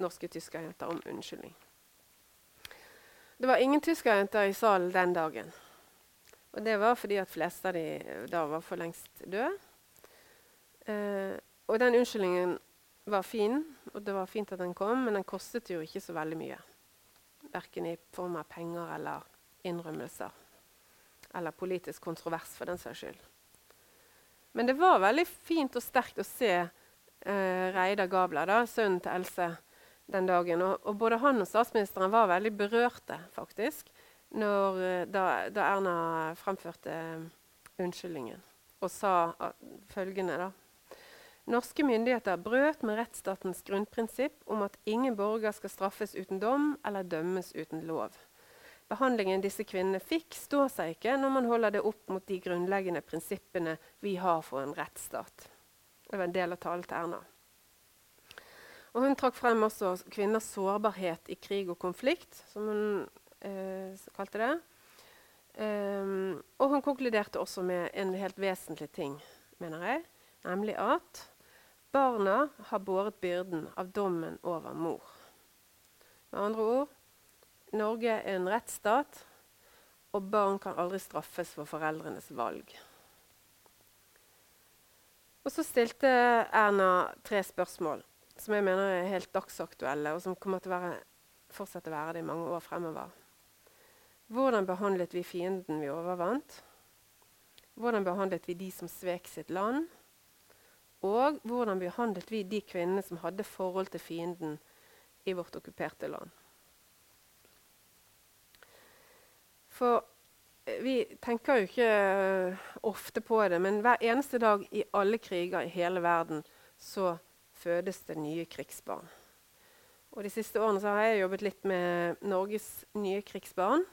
norske 0.00 0.28
tyskerjenter 0.32 0.92
om 0.92 1.00
unnskyldning. 1.08 1.52
Det 3.42 3.48
var 3.48 3.56
ingen 3.56 3.80
tyskerjenter 3.80 4.44
i 4.46 4.54
salen 4.54 4.92
den 4.94 5.12
dagen. 5.12 5.48
Og 6.54 6.62
det 6.62 6.76
var 6.78 6.94
fordi 6.94 7.16
at 7.18 7.30
fleste 7.30 7.72
av 7.72 7.74
de 7.74 8.26
da 8.30 8.44
var 8.46 8.60
for 8.62 8.78
lengst 8.78 9.24
døde. 9.24 9.48
Eh, 10.86 11.34
og 11.66 11.80
den 11.82 11.96
unnskyldningen 11.98 12.52
var 13.10 13.26
fin, 13.26 13.56
og 13.90 14.04
det 14.06 14.14
var 14.14 14.30
fint 14.30 14.52
at 14.54 14.62
den 14.62 14.76
kom, 14.78 15.02
men 15.08 15.18
den 15.18 15.26
kostet 15.26 15.72
jo 15.74 15.80
ikke 15.82 16.04
så 16.04 16.14
veldig 16.14 16.38
mye. 16.38 16.60
Verken 17.50 17.88
i 17.90 17.96
form 18.14 18.38
av 18.38 18.46
penger 18.46 18.94
eller 18.94 19.26
innrømmelser. 19.66 20.38
Eller 21.34 21.58
politisk 21.64 21.98
kontrovers, 22.06 22.54
for 22.54 22.70
den 22.70 22.78
saks 22.78 23.02
skyld. 23.02 23.26
Men 24.54 24.70
det 24.70 24.78
var 24.78 25.02
veldig 25.02 25.26
fint 25.26 25.82
og 25.82 25.82
sterkt 25.82 26.22
å 26.22 26.28
se 26.30 26.52
eh, 26.60 27.66
Reidar 27.74 28.06
Gabler, 28.06 28.46
da, 28.46 28.62
sønnen 28.70 29.02
til 29.02 29.18
Else, 29.18 29.50
den 30.06 30.26
dagen. 30.26 30.62
Og, 30.62 30.80
og, 30.86 30.96
både 31.00 31.20
han 31.22 31.42
og 31.42 31.48
statsministeren 31.48 32.12
var 32.12 32.30
veldig 32.30 32.52
berørte, 32.56 33.18
faktisk, 33.34 33.92
når, 34.32 34.80
eh, 34.80 35.04
da, 35.12 35.26
da, 35.52 35.68
Erna 35.74 35.94
fremførte 36.40 36.92
uh, 36.92 37.28
unnskyldningen 37.82 38.40
og 38.82 38.90
sa 38.90 39.32
at, 39.38 39.58
følgende, 39.92 40.38
da. 40.40 40.50
Norske 41.52 41.84
myndigheter 41.86 42.38
brøt 42.38 42.84
med 42.86 43.00
rettsstatens 43.00 43.62
grunnprinsipp 43.66 44.44
om 44.50 44.62
at 44.62 44.76
ingen 44.86 45.16
borger 45.18 45.54
skal 45.54 45.70
straffes 45.70 46.14
uten 46.14 46.38
dom 46.42 46.76
eller 46.86 47.06
dømmes 47.06 47.50
uten 47.54 47.82
lov. 47.86 48.14
Behandlingen 48.90 49.42
disse 49.42 49.64
kvinnene 49.66 50.02
fikk, 50.02 50.36
står 50.36 50.68
seg 50.70 50.94
ikke 50.96 51.16
når 51.18 51.34
man 51.34 51.48
holder 51.50 51.76
det 51.76 51.84
opp 51.88 52.10
mot 52.12 52.26
de 52.28 52.38
grunnleggende 52.44 53.02
prinsippene 53.06 53.76
vi 54.04 54.16
har 54.22 54.42
for 54.46 54.62
en 54.62 54.74
rettsstat. 54.76 55.48
Det 56.08 56.18
var 56.18 56.28
en 56.28 56.36
del 56.36 56.54
av 56.54 56.60
talen 56.62 56.86
til 56.86 56.98
Erna. 56.98 57.22
Og 58.92 59.06
hun 59.06 59.16
trakk 59.16 59.38
frem 59.38 59.64
også 59.64 59.94
kvinners 60.12 60.50
sårbarhet 60.52 61.30
i 61.32 61.38
krig 61.40 61.70
og 61.72 61.78
konflikt, 61.80 62.42
som 62.52 62.68
hun 62.68 62.84
eh, 63.40 63.96
kalte 64.16 64.40
det. 64.42 64.52
Um, 65.52 66.40
og 66.56 66.70
hun 66.72 66.84
konkluderte 66.84 67.40
også 67.40 67.64
med 67.64 67.90
en 67.92 68.14
helt 68.16 68.38
vesentlig 68.40 68.88
ting, 68.92 69.18
mener 69.60 69.82
jeg, 69.84 69.98
nemlig 70.48 70.78
at 70.80 71.26
barna 71.92 72.46
har 72.70 72.80
båret 72.80 73.18
byrden 73.20 73.66
av 73.76 73.90
dommen 73.92 74.38
over 74.42 74.72
mor. 74.72 75.04
Med 76.32 76.40
andre 76.40 76.68
ord 76.76 76.98
Norge 77.72 78.12
er 78.12 78.36
en 78.36 78.48
rettsstat, 78.52 79.22
og 80.12 80.28
barn 80.32 80.58
kan 80.60 80.76
aldri 80.76 80.98
straffes 81.00 81.54
for 81.56 81.68
foreldrenes 81.68 82.28
valg. 82.36 82.68
Og 85.40 85.52
så 85.52 85.64
stilte 85.64 86.08
Erna 86.52 87.12
tre 87.24 87.40
spørsmål 87.44 88.04
som 88.40 88.54
jeg 88.56 88.64
mener 88.64 88.98
er 88.98 89.10
helt 89.12 89.32
dagsaktuelle, 89.34 90.14
og 90.14 90.22
som 90.24 90.36
kommer 90.36 90.62
til 90.62 90.74
å 90.76 90.80
fortsette 91.52 91.90
å 91.90 91.94
være 91.94 92.16
det 92.16 92.22
i 92.24 92.28
mange 92.28 92.48
år 92.52 92.64
fremover. 92.64 93.10
Hvordan 94.32 94.66
behandlet 94.68 95.12
vi 95.12 95.24
fienden 95.26 95.82
vi 95.82 95.90
overvant? 95.92 96.62
Hvordan 97.74 98.04
behandlet 98.04 98.46
vi 98.48 98.56
de 98.56 98.70
som 98.72 98.88
svek 98.88 99.28
sitt 99.28 99.50
land? 99.52 99.88
Og 101.02 101.40
hvordan 101.48 101.80
behandlet 101.82 102.30
vi 102.30 102.44
de 102.46 102.62
kvinnene 102.64 103.02
som 103.04 103.20
hadde 103.24 103.44
forhold 103.44 103.90
til 103.92 104.00
fienden 104.00 104.56
i 105.26 105.34
vårt 105.36 105.56
okkuperte 105.58 106.08
land? 106.08 106.30
For 109.72 110.04
eh, 110.66 110.78
vi 110.84 110.96
tenker 111.24 111.58
jo 111.58 111.68
ikke 111.68 111.90
eh, 111.90 112.64
ofte 112.86 113.20
på 113.24 113.40
det, 113.48 113.58
men 113.60 113.80
hver 113.82 114.00
eneste 114.04 114.40
dag 114.42 114.64
i 114.70 114.84
alle 114.94 115.18
kriger 115.18 115.66
i 115.66 115.72
hele 115.72 116.02
verden 116.04 116.44
så 116.78 117.16
fødes 117.62 118.02
det 118.08 118.18
nye 118.18 118.46
krigsbarn. 118.50 119.08
Og 120.12 120.26
De 120.26 120.30
siste 120.30 120.60
årene 120.60 120.82
har 120.84 121.06
jeg 121.06 121.22
jobbet 121.22 121.44
litt 121.46 121.64
med 121.68 122.20
Norges 122.28 122.84
nye 122.98 123.22
krigsbarn 123.24 123.84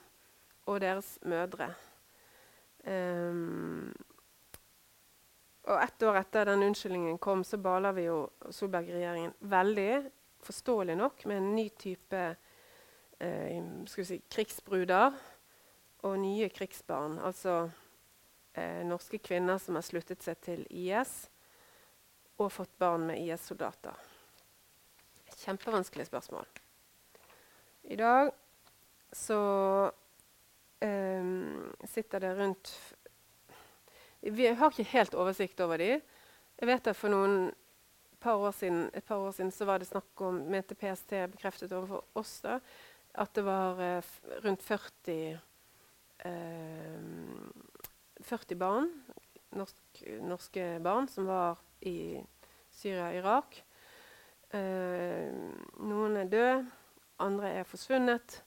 og 0.67 0.81
deres 0.83 1.15
mødre. 1.23 1.69
Um, 2.83 3.91
og 5.69 5.83
ett 5.83 6.03
år 6.03 6.17
etter 6.19 6.49
den 6.49 6.65
unnskyldningen 6.65 7.19
kom, 7.21 7.43
så 7.45 7.59
baler 7.61 7.93
vi 7.93 8.07
jo 8.07 8.23
Solberg-regjeringen 8.49 9.35
veldig, 9.51 9.91
forståelig 10.43 10.95
nok, 10.97 11.25
med 11.29 11.37
en 11.37 11.49
ny 11.55 11.65
type 11.77 12.21
eh, 13.19 13.59
si, 13.91 14.21
krigsbruder 14.31 15.13
og 16.07 16.15
nye 16.19 16.47
krigsbarn. 16.49 17.19
Altså 17.21 17.69
eh, 18.55 18.81
norske 18.87 19.19
kvinner 19.21 19.59
som 19.61 19.77
har 19.77 19.85
sluttet 19.85 20.25
seg 20.25 20.39
til 20.47 20.63
IS 20.71 21.27
og 22.39 22.51
fått 22.53 22.75
barn 22.81 23.07
med 23.09 23.19
IS-soldater. 23.21 23.95
Kjempevanskelig 25.39 26.07
spørsmål. 26.09 26.47
I 27.89 27.97
dag 27.99 28.31
så 29.15 29.41
eh, 30.83 31.29
sitter 31.89 32.25
det 32.25 32.33
rundt 32.37 32.73
vi 34.19 34.47
har 34.51 34.71
ikke 34.71 34.91
helt 34.91 35.15
oversikt 35.15 35.61
over 35.63 35.79
de. 35.79 35.93
Jeg 36.59 36.67
vet 36.67 36.87
at 36.91 36.97
For 36.97 37.11
noen 37.11 37.51
par 38.19 38.35
år 38.35 38.51
siden, 38.51 38.89
et 38.93 39.05
par 39.07 39.21
år 39.23 39.31
siden 39.31 39.51
så 39.55 39.65
var 39.65 39.79
det 39.79 39.87
snakk 39.87 40.21
om, 40.27 40.41
mente 40.51 40.75
PST 40.75 41.13
bekreftet 41.31 41.71
overfor 41.71 42.03
oss 42.19 42.41
da, 42.43 42.57
at 43.15 43.31
det 43.35 43.45
var 43.47 43.79
eh, 43.79 44.09
rundt 44.43 44.63
40, 44.65 45.39
eh, 46.27 46.99
40 48.27 48.59
barn, 48.59 48.91
norsk, 49.55 50.03
norske 50.21 50.65
barn, 50.83 51.07
som 51.07 51.27
var 51.29 51.59
i 51.81 52.19
Syria 52.71 53.09
og 53.09 53.19
Irak. 53.19 53.61
Eh, 54.55 55.29
noen 55.85 56.17
er 56.17 56.29
døde, 56.29 56.59
andre 57.19 57.53
er 57.59 57.67
forsvunnet, 57.69 58.41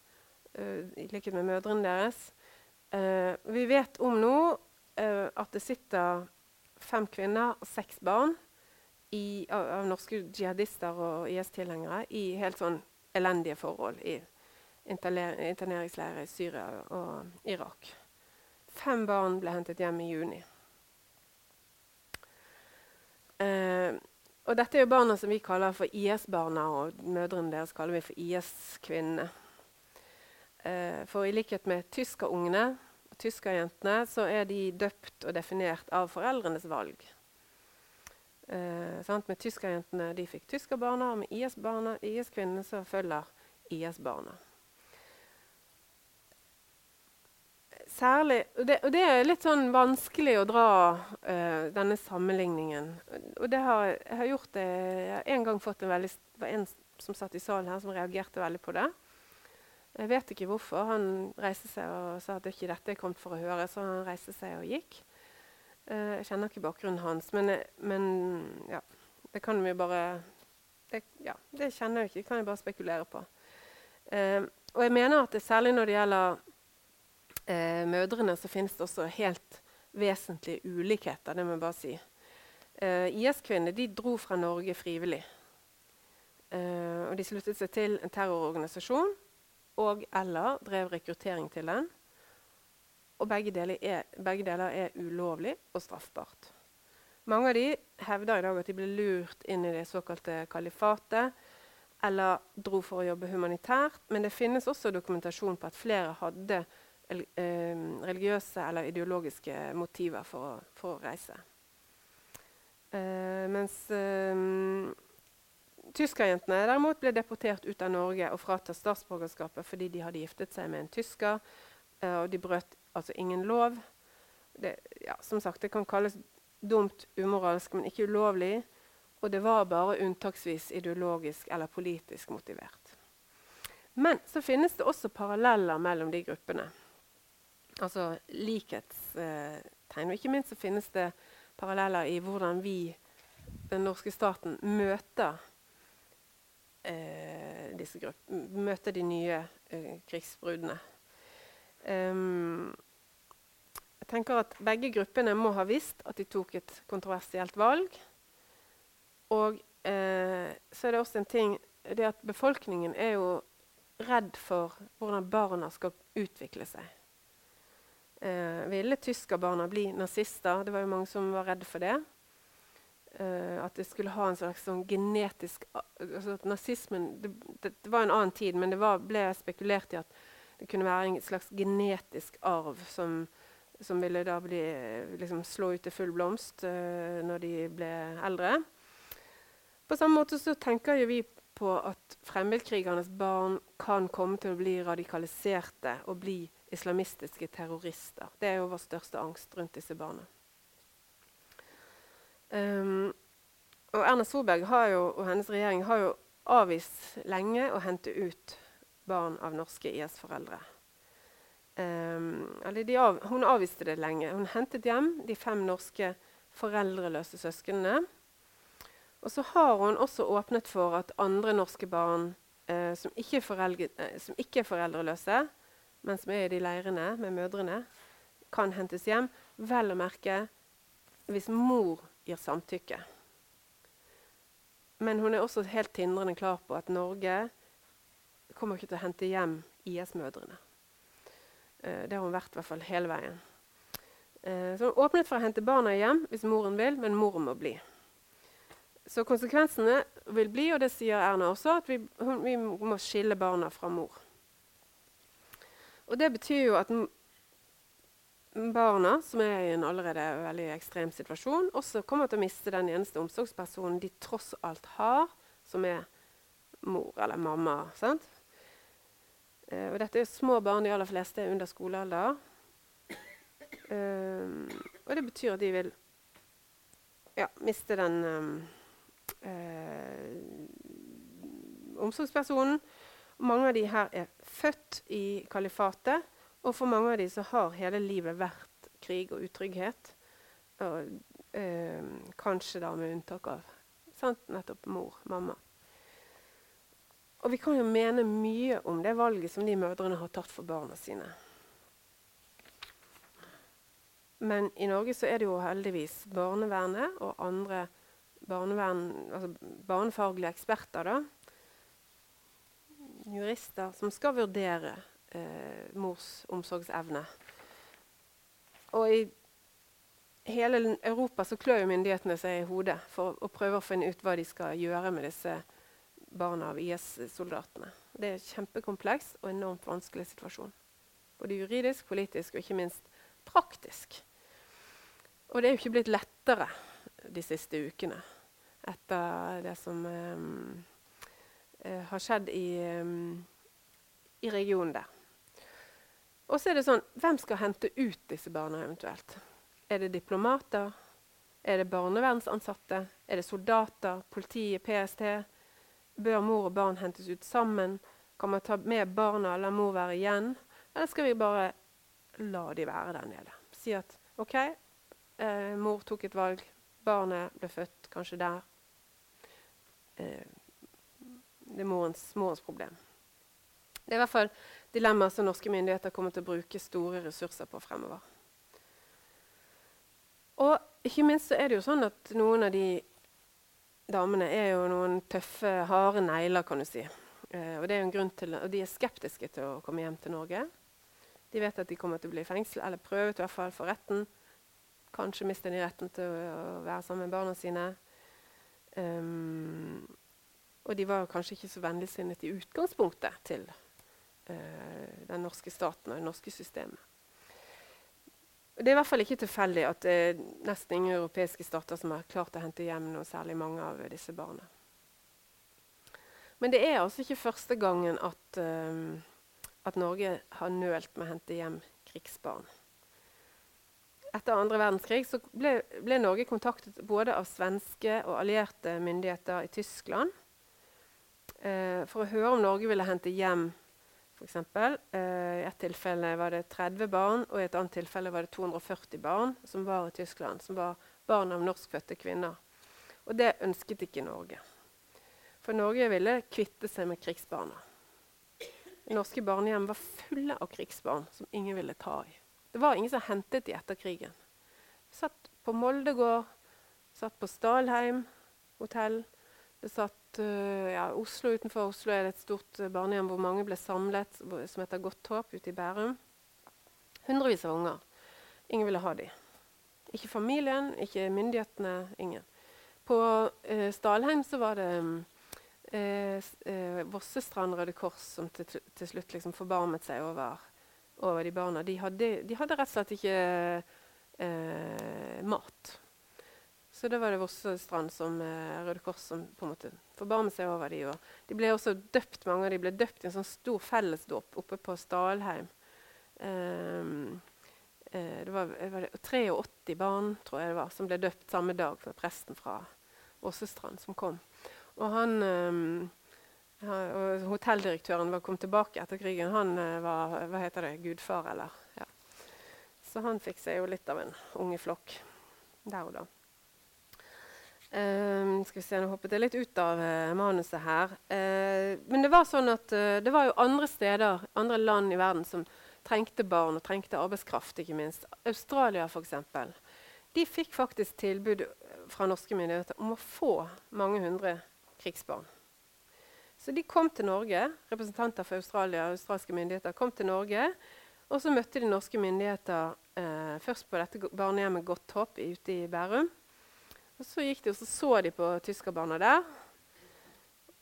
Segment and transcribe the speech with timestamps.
[0.54, 2.32] eh, i likhet med mødrene deres.
[2.92, 4.36] Eh, vi vet om nå
[5.00, 6.26] uh, at det sitter
[6.82, 8.34] fem kvinner og seks barn
[9.12, 12.80] i, av, av, norske jihadister og IS-tilhengere i helt sånn
[13.16, 14.18] elendige forhold i
[14.92, 17.92] interneringsleirer i Syria og Irak.
[18.72, 20.40] Fem barn ble hentet hjem i juni.
[23.42, 23.98] Uh,
[24.50, 28.06] og dette er jo barna som vi kaller for IS-barna, og mødrene deres kaller vi
[28.08, 29.28] for IS-kvinnene.
[30.62, 32.76] Eh, for i likhet med tyskerungene
[33.22, 37.02] tyskerjentene, så er de døpt og definert av foreldrenes valg.
[38.48, 43.28] Eh, med tyskerjentene de fikk tyskerbarna, og med IS-kvinnene IS-kvinnene så følger
[43.70, 44.34] IS-barna.
[47.92, 52.86] Særlig, og det, og det, er litt sånn vanskelig å dra uh, denne sammenligningen.
[53.36, 56.40] Og det har, jeg har gjort det, jeg har en gang fått en veldig, Det
[56.40, 56.64] var en
[57.02, 58.86] som satt i salen her, som reagerte veldig på det.
[59.98, 60.86] Jeg vet ikke hvorfor.
[60.88, 61.04] Han
[61.42, 64.06] reiste seg og sa at det ikke dette er kommet for å høre, så han
[64.06, 65.02] reiste seg og gikk.
[65.90, 68.06] Uh, jeg kjenner ikke bakgrunnen hans, men, eh, men
[68.70, 68.80] ja,
[69.34, 70.22] det kan vi bare
[70.92, 73.20] det, ja, det kjenner jeg ikke, det kan jeg bare spekulere på.
[74.08, 76.40] Uh, og jeg mener at det, særlig når det gjelder
[77.48, 79.60] uh, mødrene, så finnes det også helt
[79.92, 81.34] vesentlige ulikheter.
[81.36, 81.98] Det må jeg bare si.
[82.82, 85.20] IS-kvinner dro fra Norge frivillig.
[86.50, 89.12] og de sluttet seg til en terrororganisasjon
[89.76, 91.88] og eller drev rekruttering til den.
[93.18, 96.50] Og begge deler, er, begge deler er ulovlig og straffbart.
[97.30, 97.66] Mange av de
[98.02, 101.36] hevder i dag at de ble lurt inn i det såkalte kalifatet
[102.02, 104.00] eller dro for å jobbe humanitært.
[104.10, 106.80] Men det finnes også dokumentasjon på at flere hadde eh,
[107.12, 111.36] religiøse eller ideologiske motiver for å, for å reise.
[112.92, 114.90] Uh, mens uh,
[115.96, 120.68] Tyskerjentene derimot ble deportert ut av Norge og fratatt statsborgerskapet fordi de hadde giftet seg
[120.72, 121.40] med en tysker.
[122.02, 123.78] Uh, og de brøt altså ingen lov.
[124.52, 126.18] Det, ja, som sagt, det kan kalles
[126.60, 128.62] dumt, umoralsk, men ikke ulovlig.
[129.22, 132.96] Og det var bare unntaksvis ideologisk eller politisk motivert.
[133.94, 136.64] Men så finnes det også paralleller mellom de gruppene.
[137.80, 140.10] Altså likhetstegn.
[140.10, 141.12] og ikke minst så finnes det
[141.56, 142.96] paralleller i hvordan vi,
[143.70, 145.40] den norske staten, møter
[146.84, 150.78] eh, disse gruppene, Møter de nye eh, krigsbruddene.
[151.82, 152.70] Um,
[154.02, 157.94] jeg tenker at Begge gruppene må ha visst at de tok et kontroversielt valg.
[159.32, 159.58] Og
[159.88, 163.40] eh, så er det også en ting det at befolkningen er jo
[164.06, 166.84] redd for hvordan barna skal utvikle seg.
[168.22, 170.64] Eh, ville tyskerbarna bli nazister?
[170.64, 171.96] Det var jo mange som var redd for det.
[173.18, 177.90] Eh, at det skulle ha en slags sånn genetisk altså at Nazismen det, det, det,
[177.90, 180.22] var en annen tid, men det var, ble spekulert i at
[180.60, 183.26] det kunne være en slags genetisk arv som,
[183.82, 184.62] som ville da bli,
[185.18, 188.54] liksom, slå ut til full blomst eh, når de ble eldre.
[189.90, 191.20] På samme måte så tenker vi
[191.58, 196.40] på at fremmedkrigernes barn kan komme til å bli radikaliserte og bli
[196.72, 198.30] islamistiske terrorister.
[198.40, 200.24] Det er jo vår største angst rundt disse barna.
[202.52, 203.12] Um,
[203.92, 206.12] og Erna Solberg jo, og hennes regjering har jo
[206.52, 208.56] avvist lenge å hente ut
[209.08, 210.58] barn av norske IS-foreldre.
[211.76, 212.48] Um,
[213.00, 214.32] av, hun avviste det lenge.
[214.32, 216.14] Hun hentet hjem de fem norske
[216.56, 218.02] foreldreløse søsknene.
[219.22, 222.32] Og så har hun også åpnet for at andre norske barn
[222.66, 225.44] eh, som, ikke eh, som, ikke er foreldreløse,
[226.02, 227.82] men som er i de leirene med mødrene,
[228.52, 229.28] kan hentes hjem.
[229.56, 230.46] Vel å merke
[231.30, 232.98] hvis mor gir samtykke.
[235.02, 237.36] Men hun er også helt tindrende klar på at Norge
[238.54, 239.56] kommer ikke til å hente hjem
[239.88, 240.58] IS-mødrene.
[241.82, 243.40] Eh, det har hun vært i hvert fall hele veien.
[244.42, 247.56] Eh, så hun åpnet for å hente barna hjem hvis moren vil, men moren må
[247.58, 247.74] bli.
[249.06, 250.02] Så konsekvensene
[250.36, 251.98] vil bli, og det sier Erna også, at vi,
[252.44, 254.14] vi må skille barna fra mor.
[256.12, 256.90] Og det betyr jo at
[258.52, 262.90] barna, som er i en allerede veldig ekstrem situasjon, også kommer til å miste den
[262.92, 265.32] eneste omsorgspersonen de tross alt har,
[265.64, 266.04] som er
[266.84, 267.78] mor eller mamma.
[267.96, 268.26] Sant?
[269.72, 272.36] Eh, og dette er små barn, de aller fleste er under skolealder.
[273.92, 274.68] Um,
[275.04, 275.88] og det betyr at de vil
[277.36, 278.52] ja, miste den um,
[279.48, 280.36] eh,
[282.04, 282.80] omsorgspersonen.
[283.38, 286.22] Mange av de her er født i kalifatet,
[286.62, 290.14] og for mange av de så har hele livet vært krig og utrygghet.
[290.82, 291.20] Og,
[291.52, 292.02] eh,
[292.38, 293.62] kanskje da med unntak av
[294.14, 294.48] sant?
[294.48, 295.56] nettopp mor, mamma.
[297.42, 300.62] Og vi kan jo mene mye om det valget som de mødrene har tatt for
[300.62, 301.26] barna sine.
[304.42, 307.86] Men i Norge så er det jo heldigvis barnevernet og andre
[308.46, 309.52] barnevern, altså
[309.86, 311.20] barnefaglige eksperter, da,
[313.26, 314.94] jurister, som skal vurdere
[315.34, 317.22] eh, mors omsorgsevne.
[318.98, 319.20] Og i
[320.52, 324.34] hele Europa så klør myndighetene seg i hodet for å prøve å finne ut hva
[324.38, 325.54] de skal gjøre med disse
[326.32, 327.90] barna av IS-soldatene.
[328.12, 330.72] Det er en kjempekompleks og enormt vanskelig situasjon.
[331.40, 333.08] Både juridisk, politisk og ikke minst
[333.48, 334.20] praktisk.
[335.52, 336.68] Og det er jo ikke blitt lettere
[337.28, 338.18] de siste ukene
[338.88, 340.72] etter det som um,
[341.82, 343.46] har skjedd i, um,
[344.40, 345.08] i regionen der.
[346.52, 349.38] Og så er det sånn Hvem skal hente ut disse barna eventuelt?
[349.88, 350.92] Er det diplomater?
[351.62, 353.06] Er det barnevernsansatte?
[353.26, 354.22] Er det soldater?
[354.30, 354.82] Politiet?
[354.84, 355.22] PST?
[356.22, 357.98] Bør mor og barn hentes ut sammen?
[358.38, 360.54] Kan man ta med barna eller mor være igjen?
[360.94, 361.70] Eller skal vi bare
[362.42, 363.58] la de være der nede?
[363.72, 366.64] Si at OK, eh, mor tok et valg.
[367.04, 368.60] Barnet ble født kanskje der.
[370.16, 370.61] Eh,
[371.72, 372.94] det er morens, morens, problem.
[374.02, 374.50] Det er i hvert fall
[374.92, 378.20] dilemmaer som norske myndigheter kommer til å bruke store ressurser på fremover.
[380.62, 383.00] Og ikke minst så er det jo sånn at noen av de
[384.12, 387.02] damene er jo noen tøffe, harde negler, kan du si.
[387.52, 387.88] Eh, og,
[388.36, 390.62] til, og de er skeptiske til å komme hjem til Norge.
[391.52, 393.74] De vet at de kommer til å bli i fengsel, eller prøvet i hvert fall
[393.74, 394.24] for retten.
[395.12, 397.90] Kanskje mister de retten til å være sammen med barna sine.
[398.96, 400.04] Um,
[400.82, 403.64] og de var kanskje ikke så vennligsinnet i utgangspunktet til
[404.50, 407.08] eh, den norske staten og det norske systemet.
[408.72, 412.14] Det er i hvert fall ikke tilfeldig at det er nesten ingen europeiske stater som
[412.16, 414.64] har klart å hente hjem noe særlig mange av disse barna.
[416.58, 419.20] Men det er altså ikke første gangen at, um,
[419.84, 422.64] at Norge har nølt med å hente hjem krigsbarn
[424.32, 430.32] etter andre verdenskrig ble, ble, Norge kontaktet både av svenske og allierte myndigheter i Tyskland
[431.60, 433.68] eh, for å høre om Norge ville hente hjem
[434.42, 434.56] f.eks.
[435.12, 438.52] Eh, I et tilfelle var det 30 barn, og i et annet tilfelle var det
[438.56, 442.56] 240 barn som var i Tyskland, som var barn av norskfødte kvinner.
[443.24, 444.58] Og det ønsket ikke Norge.
[445.62, 447.76] For Norge ville kvitte seg med krigsbarna.
[449.12, 452.34] Norske barnehjem var fulle av krigsbarn som ingen ville ta i.
[452.72, 454.32] Det var ingen som hentet de etter krigen.
[455.12, 456.46] Satt på Molde gård,
[457.12, 458.22] satt på Stalheim
[458.80, 459.20] hotell.
[459.82, 463.64] Det satt uh, ja, Oslo Utenfor Oslo er det et stort uh, barnehjem hvor mange
[463.66, 466.14] ble samlet, som heter Godt håp, ute i Bærum.
[467.26, 468.00] Hundrevis av unger.
[468.70, 469.38] Ingen ville ha dem.
[470.12, 471.96] Ikke familien, ikke myndighetene.
[472.22, 472.46] Ingen.
[473.04, 473.18] På
[473.50, 475.14] uh, Stalheim så var det um,
[477.12, 480.54] Vossestrand Røde Kors som til, til slutt liksom forbarmet seg over
[481.22, 481.82] over de barna.
[481.82, 483.36] De hadde, de hadde rett og slett ikke
[484.42, 485.96] eh, mat.
[487.02, 490.68] Så det var det Vossestrand som eh, Røde Kors som på en måte forbarmet seg
[490.70, 491.00] over de.
[491.50, 494.76] De ble også døpt, mange av de ble døpt i en sånn stor fellesdåp oppe
[494.78, 495.66] på Stalheim.
[496.38, 497.40] Um,
[498.06, 501.74] eh, det var, var det 83 barn tror jeg det var, som ble døpt samme
[501.74, 502.04] dag.
[502.20, 502.76] Presten fra
[503.50, 504.38] Åsestrand, som kom.
[505.00, 505.80] Og han um,
[506.86, 509.50] og hotelldirektøren kom tilbake etter krigen.
[509.56, 509.74] Han
[510.06, 512.06] var hva heter det, gudfar, eller ja.
[513.10, 514.32] Så han fikk seg jo litt av en
[514.62, 515.16] unge flokk
[515.82, 516.24] der og da.
[517.92, 521.10] Um, skal vi se, Nå hoppet jeg litt ut av uh, manuset her.
[521.28, 525.18] Uh, men det var sånn at uh, det var jo andre steder, andre land i
[525.20, 525.66] verden som
[526.00, 527.84] trengte barn og trengte arbeidskraft.
[527.84, 528.24] ikke minst.
[528.48, 529.36] Australia f.eks.
[530.32, 531.66] De fikk faktisk tilbud
[532.08, 533.52] fra norske myndigheter om å få
[534.00, 534.56] mange hundre
[535.02, 535.44] krigsbarn.
[536.56, 540.70] Så de kom til Norge, representanter for Australia og australske myndigheter kom til Norge.
[541.28, 542.94] Og så møtte de norske myndigheter
[543.60, 546.30] først på dette barnehjemmet Godt Håp ute i Bærum.
[547.22, 549.44] Og så gikk de og så, så de på tyskerbarna der.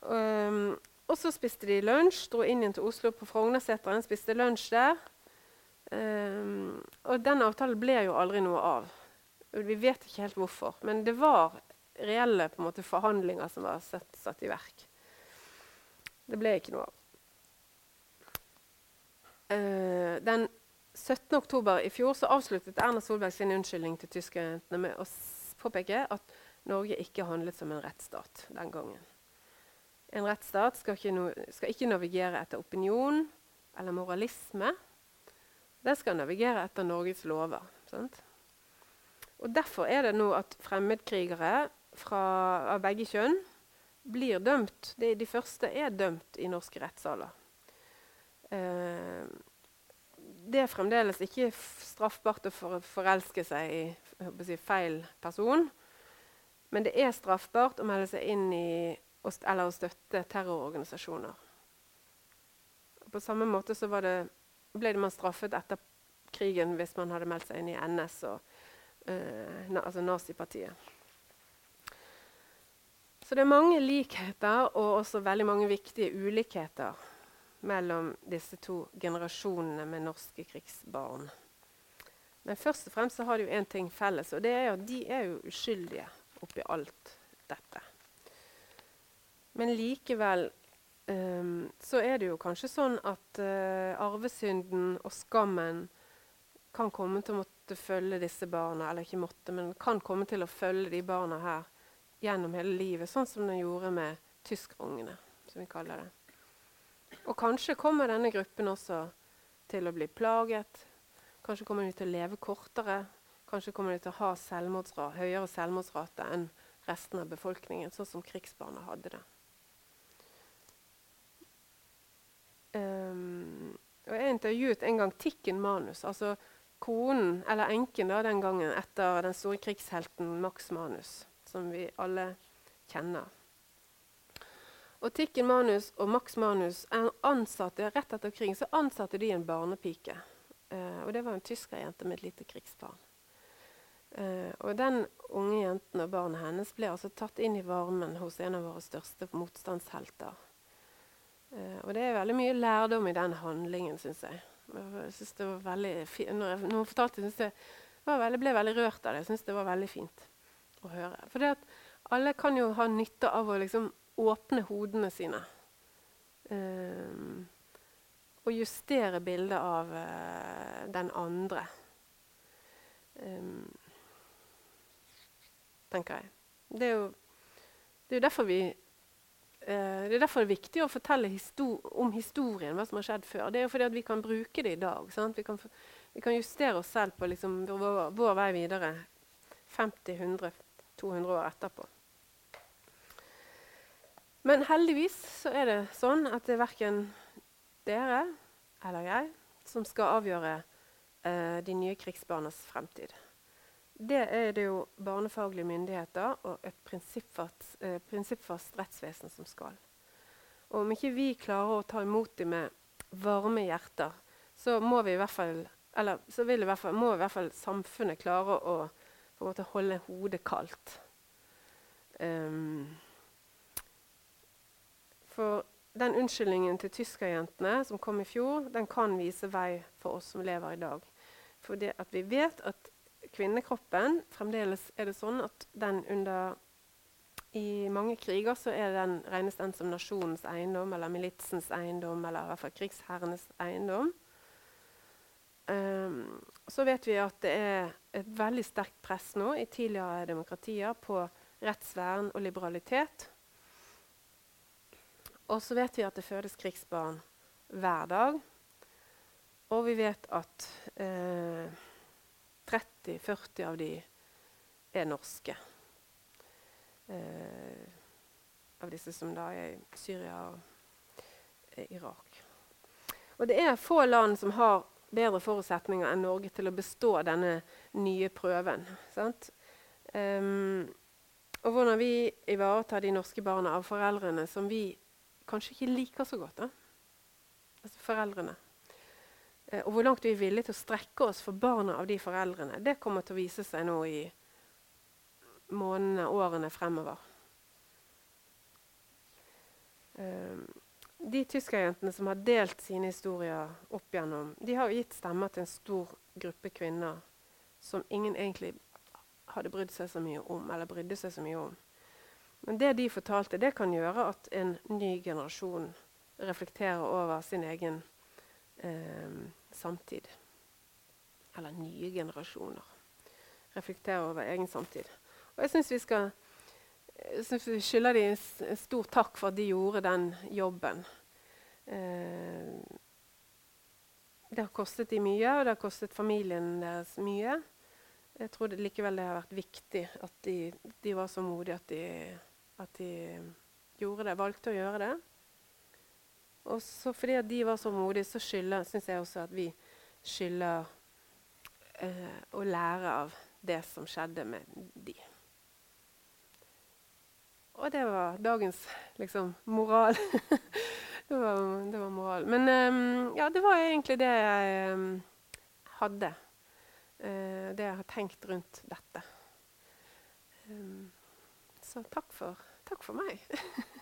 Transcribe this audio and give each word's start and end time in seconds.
Um, 0.00 0.70
og 1.04 1.18
så 1.20 1.28
spiste 1.34 1.68
de 1.68 1.82
lunsj, 1.84 2.30
dro 2.32 2.46
inn 2.48 2.62
igjen 2.62 2.78
til 2.78 2.86
Oslo 2.88 3.10
på 3.12 3.26
Frognerseteren, 3.28 4.00
spiste 4.00 4.32
lunsj 4.32 4.70
der. 4.72 5.02
Um, 5.92 6.78
og 7.04 7.20
den 7.26 7.44
avtalen 7.44 7.76
ble 7.82 7.98
jo 8.06 8.14
aldri 8.16 8.40
noe 8.40 8.62
av. 8.64 8.86
Vi 9.52 9.76
vet 9.82 10.06
ikke 10.06 10.22
helt 10.24 10.38
hvorfor. 10.40 10.78
Men 10.88 11.02
det 11.04 11.12
var 11.20 11.58
reelle 12.00 12.46
måte, 12.56 12.86
forhandlinger 12.88 13.52
som 13.52 13.66
var 13.68 13.82
satt, 13.84 14.08
satt, 14.16 14.40
i 14.40 14.48
verk. 14.48 14.86
Det 16.24 16.40
ble 16.40 16.54
ikke 16.56 16.72
noe 16.72 16.86
av. 16.86 16.96
Uh, 19.52 20.16
den 20.24 20.48
17. 20.96 21.36
oktober 21.36 21.84
i 21.84 21.92
fjor 21.92 22.16
avsluttet 22.32 22.80
Erna 22.80 23.04
Solberg 23.04 23.36
sin 23.36 23.52
unnskyldning 23.52 24.00
til 24.00 24.14
tyskerjentene 24.16 24.80
med 24.88 24.96
å 24.96 25.04
påpeke 25.60 26.04
at 26.10 26.36
Norge 26.68 26.98
ikke 27.00 27.26
handlet 27.28 27.56
som 27.56 27.72
en 27.72 27.82
rettsstat 27.84 28.46
den 28.52 28.72
gangen. 28.72 29.00
En 30.12 30.26
rettsstat 30.26 30.80
skal 30.80 30.98
ikke, 30.98 31.12
no 31.14 31.28
skal 31.54 31.70
ikke 31.70 31.88
navigere 31.88 32.40
etter 32.42 32.60
opinion 32.60 33.22
eller 33.78 33.94
moralisme. 33.94 34.72
Den 35.86 35.96
skal 35.96 36.18
navigere 36.18 36.64
etter 36.66 36.84
Norges 36.84 37.22
lover. 37.28 37.62
Sant? 37.88 38.18
Og 39.40 39.54
Derfor 39.54 39.88
er 39.88 40.08
det 40.08 40.16
nå 40.18 40.32
at 40.36 40.56
fremmedkrigere 40.60 41.70
fra, 41.96 42.22
av 42.74 42.82
begge 42.84 43.06
kjønn 43.08 43.38
blir 44.10 44.42
dømt. 44.42 44.94
De, 45.00 45.14
de 45.16 45.28
første 45.28 45.70
er 45.70 45.94
dømt 45.94 46.40
i 46.40 46.48
norske 46.50 46.82
rettssaler. 46.82 47.30
Eh, 48.50 49.24
det 50.50 50.64
er 50.64 50.70
fremdeles 50.70 51.20
ikke 51.22 51.50
straffbart 51.54 52.48
å 52.48 52.80
forelske 52.82 53.44
seg 53.46 53.70
i 53.70 53.82
si, 54.46 54.56
feil 54.58 55.00
person. 55.22 55.68
Men 56.70 56.86
det 56.86 56.94
er 56.98 57.14
straffbart 57.14 57.80
å 57.82 57.86
melde 57.86 58.10
seg 58.12 58.26
inn 58.30 58.50
i 58.54 58.66
eller 59.20 59.68
å 59.68 59.74
støtte 59.74 60.22
terrororganisasjoner. 60.32 61.34
På 63.10 63.20
samme 63.20 63.44
måte 63.44 63.74
det, 63.74 64.14
ble 64.72 64.92
man 64.96 65.12
straffet 65.12 65.54
etter 65.58 65.80
krigen 66.32 66.76
hvis 66.78 66.94
man 66.96 67.10
hadde 67.12 67.28
meldt 67.28 67.50
seg 67.50 67.60
inn 67.60 67.72
i 67.72 67.76
NS, 67.76 68.16
og, 68.30 68.56
uh, 69.10 69.60
na, 69.68 69.82
altså 69.82 70.00
nazipartiet. 70.00 70.88
Så 73.26 73.36
det 73.36 73.44
er 73.44 73.50
mange 73.50 73.78
likheter 73.82 74.70
og 74.72 75.02
også 75.02 75.20
veldig 75.22 75.46
mange 75.46 75.68
viktige 75.70 76.14
ulikheter 76.14 76.96
mellom 77.60 78.14
disse 78.20 78.56
to 78.56 78.82
generasjonene 78.92 79.84
med 79.86 80.06
norske 80.06 80.44
krigsbarn. 80.44 81.28
Men 82.42 82.56
først 82.56 82.88
og 82.88 82.94
fremst 82.94 83.20
har 83.20 83.38
de 83.38 83.46
jo 83.46 83.56
én 83.58 83.68
ting 83.68 83.90
felles, 83.92 84.32
og 84.32 84.42
det 84.44 84.52
er 84.54 84.72
at 84.72 84.84
de 84.88 85.02
er 85.12 85.26
jo 85.28 85.40
uskyldige 85.50 86.06
oppi 86.40 86.64
alt 86.72 87.16
dette. 87.50 87.82
Men 89.60 89.74
likevel 89.76 90.46
um, 91.06 91.68
så 91.82 92.00
er 92.00 92.18
det 92.18 92.30
jo 92.30 92.38
kanskje 92.40 92.70
sånn 92.70 92.96
at 93.04 93.42
uh, 93.42 93.98
arvesynden 94.00 94.94
og 95.02 95.12
skammen 95.12 95.84
kan 96.72 96.92
komme 96.94 97.20
til 97.22 97.34
å 97.34 97.42
måtte 97.42 97.76
følge 97.76 98.20
disse 98.22 98.46
barna, 98.50 98.88
eller 98.90 99.04
ikke 99.04 99.20
måtte, 99.20 99.52
men 99.52 99.74
kan 99.74 100.00
komme 100.00 100.26
til 100.30 100.46
å 100.46 100.50
følge 100.50 100.92
de 100.92 101.02
barna 101.06 101.40
her 101.42 101.66
gjennom 102.22 102.54
hele 102.54 102.76
livet, 102.78 103.10
sånn 103.10 103.26
som 103.26 103.48
den 103.48 103.60
gjorde 103.62 103.90
med 103.94 104.20
tyskerungene, 104.46 105.16
som 105.50 105.60
vi 105.60 105.68
kaller 105.70 106.04
det. 106.04 106.19
Og 107.26 107.36
kanskje 107.38 107.78
kommer 107.78 108.10
denne 108.10 108.30
gruppen 108.34 108.70
også 108.70 109.04
til 109.70 109.86
å 109.86 109.94
bli 109.94 110.06
plaget. 110.06 110.84
Kanskje 111.46 111.66
kommer 111.68 111.86
de 111.86 111.94
til 111.96 112.10
å 112.10 112.14
leve 112.14 112.38
kortere. 112.42 113.04
Kanskje 113.50 113.74
kommer 113.74 113.96
de 113.96 114.04
til 114.04 114.12
å 114.12 114.18
ha 114.20 114.30
selvmordsra 114.38 115.10
høyere 115.16 115.48
selvmordsrate 115.50 116.26
enn 116.34 116.48
resten 116.88 117.22
av 117.22 117.30
befolkningen, 117.30 117.92
sånn 117.94 118.08
som 118.08 118.24
krigsbarna 118.24 118.82
hadde 118.86 119.14
det. 119.16 119.22
Um, 122.74 123.74
jeg 124.06 124.36
intervjuet 124.36 124.84
en 124.86 125.00
gang 125.02 125.12
Tikken 125.18 125.58
Manus, 125.62 126.04
altså 126.06 126.36
konen, 126.82 127.40
eller 127.50 127.74
enken 127.74 128.10
da, 128.10 128.22
den 128.26 128.42
gangen, 128.42 128.70
etter 128.74 129.26
den 129.26 129.34
store 129.36 129.58
krigshelten 129.62 130.38
Max 130.42 130.70
Manus, 130.74 131.24
som 131.50 131.70
vi 131.74 131.88
alle 132.00 132.32
kjenner. 132.90 133.26
Og 135.00 135.12
Tikken 135.16 135.46
Manus 135.48 135.92
og 135.96 136.10
Max 136.12 136.36
Manus 136.36 136.82
ansatte 137.24 137.88
rett 137.88 138.12
etter 138.12 138.32
krigen 138.34 138.56
så 138.58 138.68
ansatte 138.76 139.18
de 139.18 139.30
en 139.32 139.46
barnepike. 139.48 140.16
Eh, 140.68 141.00
og 141.06 141.12
det 141.12 141.22
var 141.24 141.38
en 141.38 141.44
tyskerjente 141.44 142.04
med 142.04 142.18
et 142.18 142.26
lite 142.28 142.44
krigsbarn. 142.44 142.98
Eh, 144.10 144.52
og 144.58 144.76
den 144.76 145.06
unge 145.30 145.62
jenten 145.62 146.04
og 146.04 146.12
barnet 146.12 146.42
hennes 146.44 146.72
ble 146.76 146.90
altså 146.92 147.08
tatt 147.16 147.40
inn 147.40 147.56
i 147.56 147.64
varmen 147.64 148.16
hos 148.20 148.40
en 148.44 148.58
av 148.58 148.66
våre 148.68 148.82
største 148.84 149.30
motstandshelter. 149.32 150.36
Eh, 151.56 151.78
og 151.80 151.94
det 151.96 152.04
er 152.04 152.18
veldig 152.18 152.36
mye 152.36 152.56
lærdom 152.58 153.08
i 153.08 153.14
den 153.16 153.36
handlingen, 153.40 153.96
syns 154.02 154.24
jeg. 154.26 154.42
jeg 154.74 155.14
synes 155.16 155.32
det 155.38 155.46
var 155.46 155.62
veldig 155.72 155.94
når, 156.36 156.50
jeg, 156.52 156.60
når 156.66 156.76
hun 156.76 156.90
fortalte 156.90 157.24
synes 157.24 157.40
jeg 157.40 157.54
veldig, 158.04 158.42
ble 158.42 158.52
veldig 158.58 158.76
rørt 158.76 159.06
av 159.06 159.14
det. 159.14 159.24
Jeg 159.24 159.30
syns 159.30 159.48
det 159.48 159.56
var 159.56 159.70
veldig 159.70 159.88
fint 159.90 160.28
å 160.84 160.92
høre. 160.92 161.24
For 161.32 161.48
alle 162.16 162.36
kan 162.38 162.58
jo 162.58 162.70
ha 162.76 162.86
nytte 162.90 163.32
av 163.32 163.48
å 163.48 163.58
liksom 163.62 163.88
åpne 164.20 164.64
hodene 164.68 165.10
sine. 165.14 165.40
Um, 166.50 167.46
og 168.44 168.52
justere 168.56 169.20
bildet 169.22 169.58
av 169.58 169.92
uh, 169.94 170.82
den 170.92 171.10
andre. 171.14 171.64
Um, 173.20 173.66
tenker 175.90 176.20
jeg. 176.20 176.30
Det 176.70 176.86
er 176.86 176.94
jo, 176.96 177.10
det 178.08 178.18
er 178.18 178.28
derfor 178.28 178.48
vi 178.48 178.62
det 179.60 180.16
er 180.16 180.22
derfor 180.22 180.40
det 180.40 180.46
er 180.48 180.56
viktig 180.56 180.80
å 180.82 180.88
fortelle 180.88 181.28
histor 181.28 181.84
om 182.00 182.08
historien, 182.14 182.72
hva 182.74 182.86
som 182.88 182.96
har 182.96 183.04
skjedd 183.06 183.26
før. 183.28 183.50
Det 183.52 183.60
er 183.60 183.66
jo 183.66 183.70
fordi 183.74 183.88
vi 183.92 184.02
kan 184.08 184.22
bruke 184.24 184.64
det 184.64 184.72
i 184.72 184.80
dag. 184.80 185.04
Vi 185.36 185.44
kan, 185.44 185.58
vi, 186.14 186.22
kan, 186.24 186.34
justere 186.34 186.80
oss 186.80 186.88
selv 186.90 187.12
på 187.18 187.28
liksom 187.28 187.60
vår, 187.68 188.00
vår 188.16 188.34
vei 188.40 188.48
videre 188.56 188.90
50, 189.76 190.16
100, 190.16 190.50
200 190.96 191.36
år 191.36 191.44
etterpå. 191.44 191.86
Men 194.42 194.64
heldigvis 194.64 195.16
så 195.42 195.52
er 195.52 195.68
det 195.68 195.80
sånn 195.92 196.24
at 196.30 196.46
det 196.46 196.54
er 196.54 196.62
verken 196.62 197.00
dere 197.88 198.22
eller 198.88 199.04
jeg 199.04 199.26
som 199.68 199.84
skal 199.84 200.16
avgjøre 200.16 200.54
eh, 200.56 201.58
de 201.64 201.74
nye 201.76 201.96
krigsbarnas 202.00 202.62
fremtid. 202.70 203.12
Det 204.00 204.22
er 204.32 204.54
det 204.56 204.64
jo 204.64 204.86
barnefaglige 204.96 205.68
myndigheter 205.68 206.38
og 206.48 206.64
et 206.64 206.78
prinsippfast, 206.88 207.74
eh, 207.84 207.98
prinsippfast 208.08 208.78
rettsvesen 208.80 209.32
som 209.32 209.44
skal. 209.44 209.76
Og 210.70 210.86
om 210.86 210.94
ikke 210.94 211.12
vi 211.12 211.34
klarer 211.36 211.82
å 211.82 211.84
ta 211.84 212.00
imot 212.06 212.32
dem 212.40 212.54
med 212.54 212.72
varme 213.20 213.66
hjerter, 213.66 214.14
så 214.56 214.78
må 214.80 215.02
vi 215.04 215.12
i 215.18 215.20
hvert 215.20 215.36
fall 215.36 215.60
eller 216.00 216.20
i 216.22 216.64
hvert 216.64 216.78
fall, 216.78 216.94
må 216.94 217.12
i 217.12 217.18
hvert 217.18 217.34
fall 217.34 217.52
samfunnet 217.52 218.20
klare 218.22 218.56
å 218.56 218.74
måte 219.42 219.64
holde 219.72 219.98
hodet 220.06 220.42
kaldt. 220.46 220.92
Um, 222.20 222.86
den 226.00 226.16
unnskyldningen 226.18 226.78
til 226.80 226.92
tyskerjentene 226.94 227.80
som 227.86 228.00
kom 228.02 228.22
i 228.22 228.28
fjor, 228.28 228.70
den 228.72 228.88
kan 228.90 229.18
vise 229.20 229.50
vei 229.52 229.82
for 230.00 230.18
oss 230.18 230.32
som 230.34 230.44
lever 230.44 230.74
i 230.74 230.80
dag. 230.80 231.04
For 231.60 231.80
det 231.80 231.92
at 232.00 232.08
vi 232.14 232.24
vet 232.26 232.62
at 232.66 232.90
kvinnekroppen 233.36 234.22
fremdeles 234.32 234.88
er 234.96 235.10
det 235.10 235.16
sånn 235.18 235.42
at 235.44 235.68
den 235.76 236.02
under 236.10 236.56
I 237.56 237.90
mange 237.90 238.14
kriger 238.14 238.54
så 238.54 238.70
er 238.70 238.92
den, 238.94 239.16
regnes 239.26 239.56
den 239.58 239.72
som 239.74 239.88
nasjonens 239.90 240.44
eiendom, 240.46 240.92
eller 240.94 241.10
militsens 241.10 241.72
eiendom, 241.74 242.22
eller 242.24 242.46
i 242.46 242.50
hvert 242.52 242.62
fall 242.62 242.74
krigsherrenes 242.76 243.48
eiendom. 243.58 244.12
Um, 245.70 246.38
så 246.70 246.86
vet 246.86 247.08
vi 247.10 247.16
at 247.18 247.36
det 247.42 247.50
er 247.50 247.90
et 248.14 248.30
veldig 248.38 248.62
sterkt 248.66 248.96
press 249.02 249.32
nå 249.38 249.52
i 249.58 249.66
tidligere 249.66 250.28
demokratier 250.30 250.94
på 250.98 251.24
rettsvern 251.62 252.30
og 252.34 252.42
liberalitet. 252.42 253.29
Og 255.50 255.62
så 255.62 255.74
vet 255.74 255.98
vi 255.98 256.06
at 256.06 256.14
det 256.14 256.22
fødes 256.22 256.54
krigsbarn 256.58 257.18
hver 257.74 258.06
dag. 258.10 258.38
Og 259.70 259.84
vi 259.86 259.96
vet 259.98 260.26
at 260.34 260.66
eh, 260.94 261.70
30-40 262.70 263.66
av 263.66 263.78
de 263.78 263.90
er 264.94 265.08
norske. 265.10 265.56
Eh, 267.10 267.88
av 268.80 268.90
disse 268.90 269.12
som 269.12 269.34
da 269.34 269.48
er 269.54 269.74
i 269.74 269.98
Syria 269.98 270.38
og 270.50 271.82
Irak. 271.90 272.40
Og 273.40 273.48
det 273.50 273.58
er 273.58 273.76
få 273.80 274.04
land 274.06 274.38
som 274.38 274.54
har 274.54 274.84
bedre 275.10 275.40
forutsetninger 275.42 276.06
enn 276.12 276.22
Norge 276.26 276.50
til 276.54 276.70
å 276.70 276.74
bestå 276.74 277.16
denne 277.26 277.60
nye 277.98 278.30
prøven. 278.30 278.86
Um, 280.14 280.86
og 281.60 281.74
hvordan 281.74 281.98
vi 281.98 282.30
ivaretar 282.50 283.02
de 283.02 283.12
norske 283.14 283.42
barna 283.42 283.74
av 283.76 283.86
foreldrene 283.86 284.46
som 284.50 284.68
vi 284.70 284.84
kanskje 285.50 285.76
ikke 285.76 285.92
liker 285.92 286.28
så 286.28 286.38
godt. 286.40 286.64
Da. 286.64 286.68
Altså 287.82 288.02
foreldrene. 288.04 288.56
Eh, 289.66 289.82
og 289.84 289.94
hvor 289.94 290.06
langt 290.06 290.24
vi 290.24 290.34
er 290.34 290.40
villige 290.40 290.68
til 290.68 290.76
å 290.76 290.80
strekke 290.80 291.30
oss 291.30 291.42
for 291.44 291.56
barna 291.56 291.98
av 292.00 292.08
de 292.10 292.18
foreldrene, 292.20 292.80
det 292.84 292.98
kommer 293.02 293.26
til 293.26 293.36
å 293.36 293.40
vise 293.40 293.64
seg 293.66 293.86
nå 293.88 293.98
i 294.08 294.20
månedene, 295.70 296.26
årene 296.26 296.70
fremover. 296.74 297.26
Eh, 300.18 300.62
de 301.20 301.44
tyskerjentene 301.44 302.12
som 302.12 302.30
har 302.30 302.40
delt 302.40 302.80
sine 302.80 303.10
historier 303.10 303.68
opp 303.90 304.14
igjennom, 304.14 304.54
de 304.58 304.76
har 304.78 304.92
gitt 304.94 305.14
stemmer 305.14 305.52
til 305.52 305.66
en 305.66 305.70
stor 305.70 306.14
gruppe 306.40 306.72
kvinner 306.72 307.20
som 307.80 308.04
ingen 308.08 308.36
egentlig 308.36 308.74
hadde 309.54 309.72
brydd 309.72 309.92
seg 309.92 310.08
så 310.10 310.22
mye 310.22 310.40
om, 310.40 310.70
eller 310.70 310.88
brydde 310.88 311.16
seg 311.18 311.34
så 311.34 311.44
mye 311.44 311.60
om. 311.60 311.76
Men 312.60 312.78
det 312.78 312.92
de 312.98 313.08
fortalte, 313.10 313.58
det 313.58 313.74
kan 313.74 313.92
gjøre 313.94 314.28
at 314.32 314.48
en 314.52 314.76
ny 314.88 315.22
generasjon 315.24 315.88
reflekterer 316.40 317.04
over 317.04 317.40
sin 317.44 317.64
egen 317.64 318.02
eh, 318.76 319.40
samtid. 319.72 320.28
Eller 321.56 321.72
nye 321.76 322.10
generasjoner 322.12 322.96
reflekterer 323.76 324.30
over 324.30 324.42
egen 324.42 324.68
samtid. 324.68 325.08
Og 325.56 325.64
jeg 325.64 325.70
syns 325.74 325.92
vi 325.92 325.98
skal 326.02 326.30
jeg 327.20 327.44
synes 327.44 327.66
vi 327.68 327.80
skylder 327.84 328.16
dem 328.16 328.30
en 328.32 328.78
stor 328.80 329.08
takk 329.12 329.36
for 329.36 329.50
at 329.50 329.56
de 329.58 329.66
gjorde 329.68 330.00
den 330.06 330.30
jobben. 330.56 331.02
Eh, 331.84 332.70
det 334.50 334.64
har 334.64 334.72
kostet 334.74 335.10
dem 335.12 335.26
mye, 335.28 335.50
og 335.52 335.64
det 335.64 335.74
har 335.74 335.80
kostet 335.80 336.16
familien 336.16 336.80
deres 336.80 337.12
mye. 337.22 337.58
Jeg 338.40 338.50
tror 338.54 338.70
det 338.72 338.80
likevel 338.80 339.20
det 339.20 339.26
har 339.28 339.36
vært 339.36 339.58
viktig 339.58 340.04
at 340.24 340.32
de, 340.46 340.56
de 341.04 341.12
var 341.14 341.28
så 341.28 341.44
modige 341.44 341.76
at 341.76 341.92
de, 341.92 342.00
at 342.80 342.92
de, 342.98 343.10
gjorde 344.00 344.26
det, 344.28 344.38
valgte 344.38 344.72
å 344.72 344.76
gjøre 344.76 345.02
det. 345.02 345.12
Og 346.70 346.80
så 346.84 347.12
fordi 347.16 347.38
at 347.40 347.48
de 347.48 347.62
var 347.66 347.78
så 347.80 347.92
modige, 347.92 348.28
så 348.28 348.40
syns 348.40 349.08
jeg 349.08 349.20
også 349.20 349.44
at 349.44 349.52
vi 349.54 349.68
skylder 350.22 350.88
eh, 352.04 352.38
å 352.56 352.64
lære 352.64 353.16
av 353.24 353.36
det 353.60 353.80
som 353.88 354.06
skjedde 354.08 354.44
med 354.48 354.80
de. 354.94 355.16
Og 357.80 357.92
det 357.92 358.04
var 358.04 358.36
dagens 358.44 358.80
liksom, 359.16 359.54
moral. 359.64 360.16
det, 361.28 361.36
var, 361.36 361.56
det, 361.92 361.98
var, 362.00 362.10
moral. 362.12 362.46
Men 362.46 362.68
um, 362.68 363.36
ja, 363.36 363.48
det 363.48 363.62
var 363.64 363.80
egentlig 363.80 364.18
det 364.20 364.28
jeg 364.28 364.92
um, 364.92 365.06
hadde. 366.00 366.34
Uh, 367.24 367.72
det 367.76 367.86
jeg 367.86 367.96
har 367.96 368.08
tenkt 368.12 368.44
rundt 368.48 368.82
dette. 368.88 369.24
Um, 370.68 371.08
så 371.80 372.04
takk 372.12 372.28
for, 372.36 372.60
takk 372.90 373.02
for 373.02 373.14
meg. 373.14 373.38